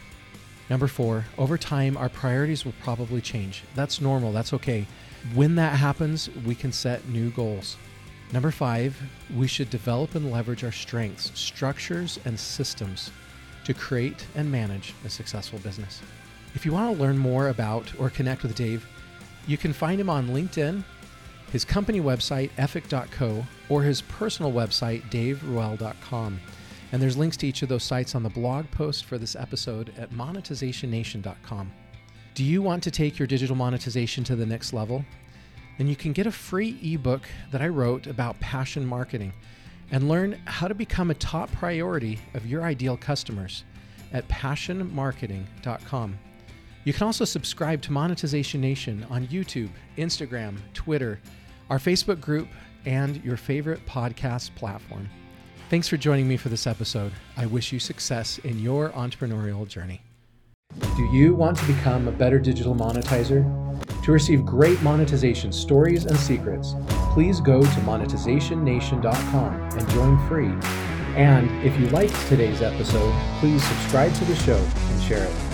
Number 0.69 0.87
four, 0.87 1.25
over 1.37 1.57
time, 1.57 1.95
our 1.95 2.09
priorities 2.09 2.65
will 2.65 2.73
probably 2.81 3.21
change. 3.21 3.63
That's 3.75 4.01
normal, 4.01 4.31
that's 4.31 4.53
okay. 4.53 4.85
When 5.33 5.55
that 5.55 5.77
happens, 5.77 6.29
we 6.45 6.55
can 6.55 6.71
set 6.71 7.07
new 7.07 7.29
goals. 7.31 7.77
Number 8.33 8.51
five, 8.51 9.01
we 9.35 9.47
should 9.47 9.69
develop 9.69 10.15
and 10.15 10.31
leverage 10.31 10.63
our 10.63 10.71
strengths, 10.71 11.31
structures, 11.39 12.19
and 12.25 12.37
systems 12.37 13.11
to 13.63 13.73
create 13.73 14.25
and 14.35 14.51
manage 14.51 14.93
a 15.05 15.09
successful 15.09 15.59
business. 15.59 16.01
If 16.53 16.65
you 16.65 16.73
want 16.73 16.95
to 16.95 17.01
learn 17.01 17.17
more 17.17 17.49
about 17.49 17.91
or 17.97 18.09
connect 18.09 18.43
with 18.43 18.55
Dave, 18.55 18.85
you 19.45 19.57
can 19.57 19.71
find 19.71 19.99
him 19.99 20.09
on 20.09 20.29
LinkedIn, 20.29 20.83
his 21.51 21.63
company 21.63 22.01
website, 22.01 22.49
effic.co, 22.57 23.45
or 23.69 23.83
his 23.83 24.01
personal 24.01 24.51
website, 24.51 25.09
daveruel.com. 25.09 26.39
And 26.97 27.01
there's 27.03 27.15
links 27.15 27.37
to 27.37 27.47
each 27.47 27.61
of 27.61 27.69
those 27.69 27.83
sites 27.83 28.15
on 28.15 28.23
the 28.23 28.29
blog 28.29 28.71
post 28.71 29.05
for 29.05 29.19
this 29.19 29.35
episode 29.35 29.93
at 29.99 30.09
monetizationnation.com. 30.09 31.71
Do 32.33 32.43
you 32.43 32.63
want 32.63 32.81
to 32.81 32.89
take 32.89 33.19
your 33.19 33.27
digital 33.27 33.55
monetization 33.55 34.23
to 34.23 34.35
the 34.35 34.47
next 34.47 34.73
level? 34.73 35.05
Then 35.77 35.85
you 35.85 35.95
can 35.95 36.11
get 36.11 36.25
a 36.25 36.31
free 36.31 36.79
ebook 36.81 37.21
that 37.51 37.61
I 37.61 37.67
wrote 37.67 38.07
about 38.07 38.39
passion 38.39 38.83
marketing 38.83 39.31
and 39.91 40.09
learn 40.09 40.41
how 40.45 40.67
to 40.67 40.73
become 40.73 41.11
a 41.11 41.13
top 41.13 41.51
priority 41.51 42.17
of 42.33 42.47
your 42.47 42.63
ideal 42.63 42.97
customers 42.97 43.63
at 44.11 44.27
passionmarketing.com. 44.27 46.17
You 46.83 46.93
can 46.93 47.03
also 47.03 47.25
subscribe 47.25 47.83
to 47.83 47.91
Monetization 47.91 48.59
Nation 48.59 49.05
on 49.11 49.27
YouTube, 49.27 49.69
Instagram, 49.99 50.57
Twitter, 50.73 51.19
our 51.69 51.77
Facebook 51.77 52.19
group, 52.19 52.47
and 52.87 53.23
your 53.23 53.37
favorite 53.37 53.85
podcast 53.85 54.55
platform. 54.55 55.07
Thanks 55.69 55.89
for 55.89 55.97
joining 55.97 56.29
me 56.29 56.37
for 56.37 56.47
this 56.47 56.65
episode. 56.65 57.11
I 57.35 57.45
wish 57.45 57.73
you 57.73 57.79
success 57.79 58.37
in 58.37 58.57
your 58.57 58.91
entrepreneurial 58.91 59.67
journey. 59.67 60.01
Do 60.95 61.03
you 61.11 61.35
want 61.35 61.57
to 61.57 61.65
become 61.65 62.07
a 62.07 62.11
better 62.11 62.39
digital 62.39 62.73
monetizer? 62.73 63.43
To 64.05 64.11
receive 64.13 64.45
great 64.45 64.81
monetization 64.81 65.51
stories 65.51 66.05
and 66.05 66.17
secrets, 66.17 66.73
please 67.11 67.41
go 67.41 67.61
to 67.61 67.79
monetizationnation.com 67.81 69.53
and 69.53 69.89
join 69.89 70.27
free. 70.29 70.53
And 71.17 71.51
if 71.65 71.77
you 71.77 71.87
liked 71.87 72.15
today's 72.27 72.61
episode, 72.61 73.13
please 73.39 73.61
subscribe 73.61 74.13
to 74.13 74.25
the 74.25 74.35
show 74.37 74.55
and 74.55 75.03
share 75.03 75.25
it. 75.25 75.46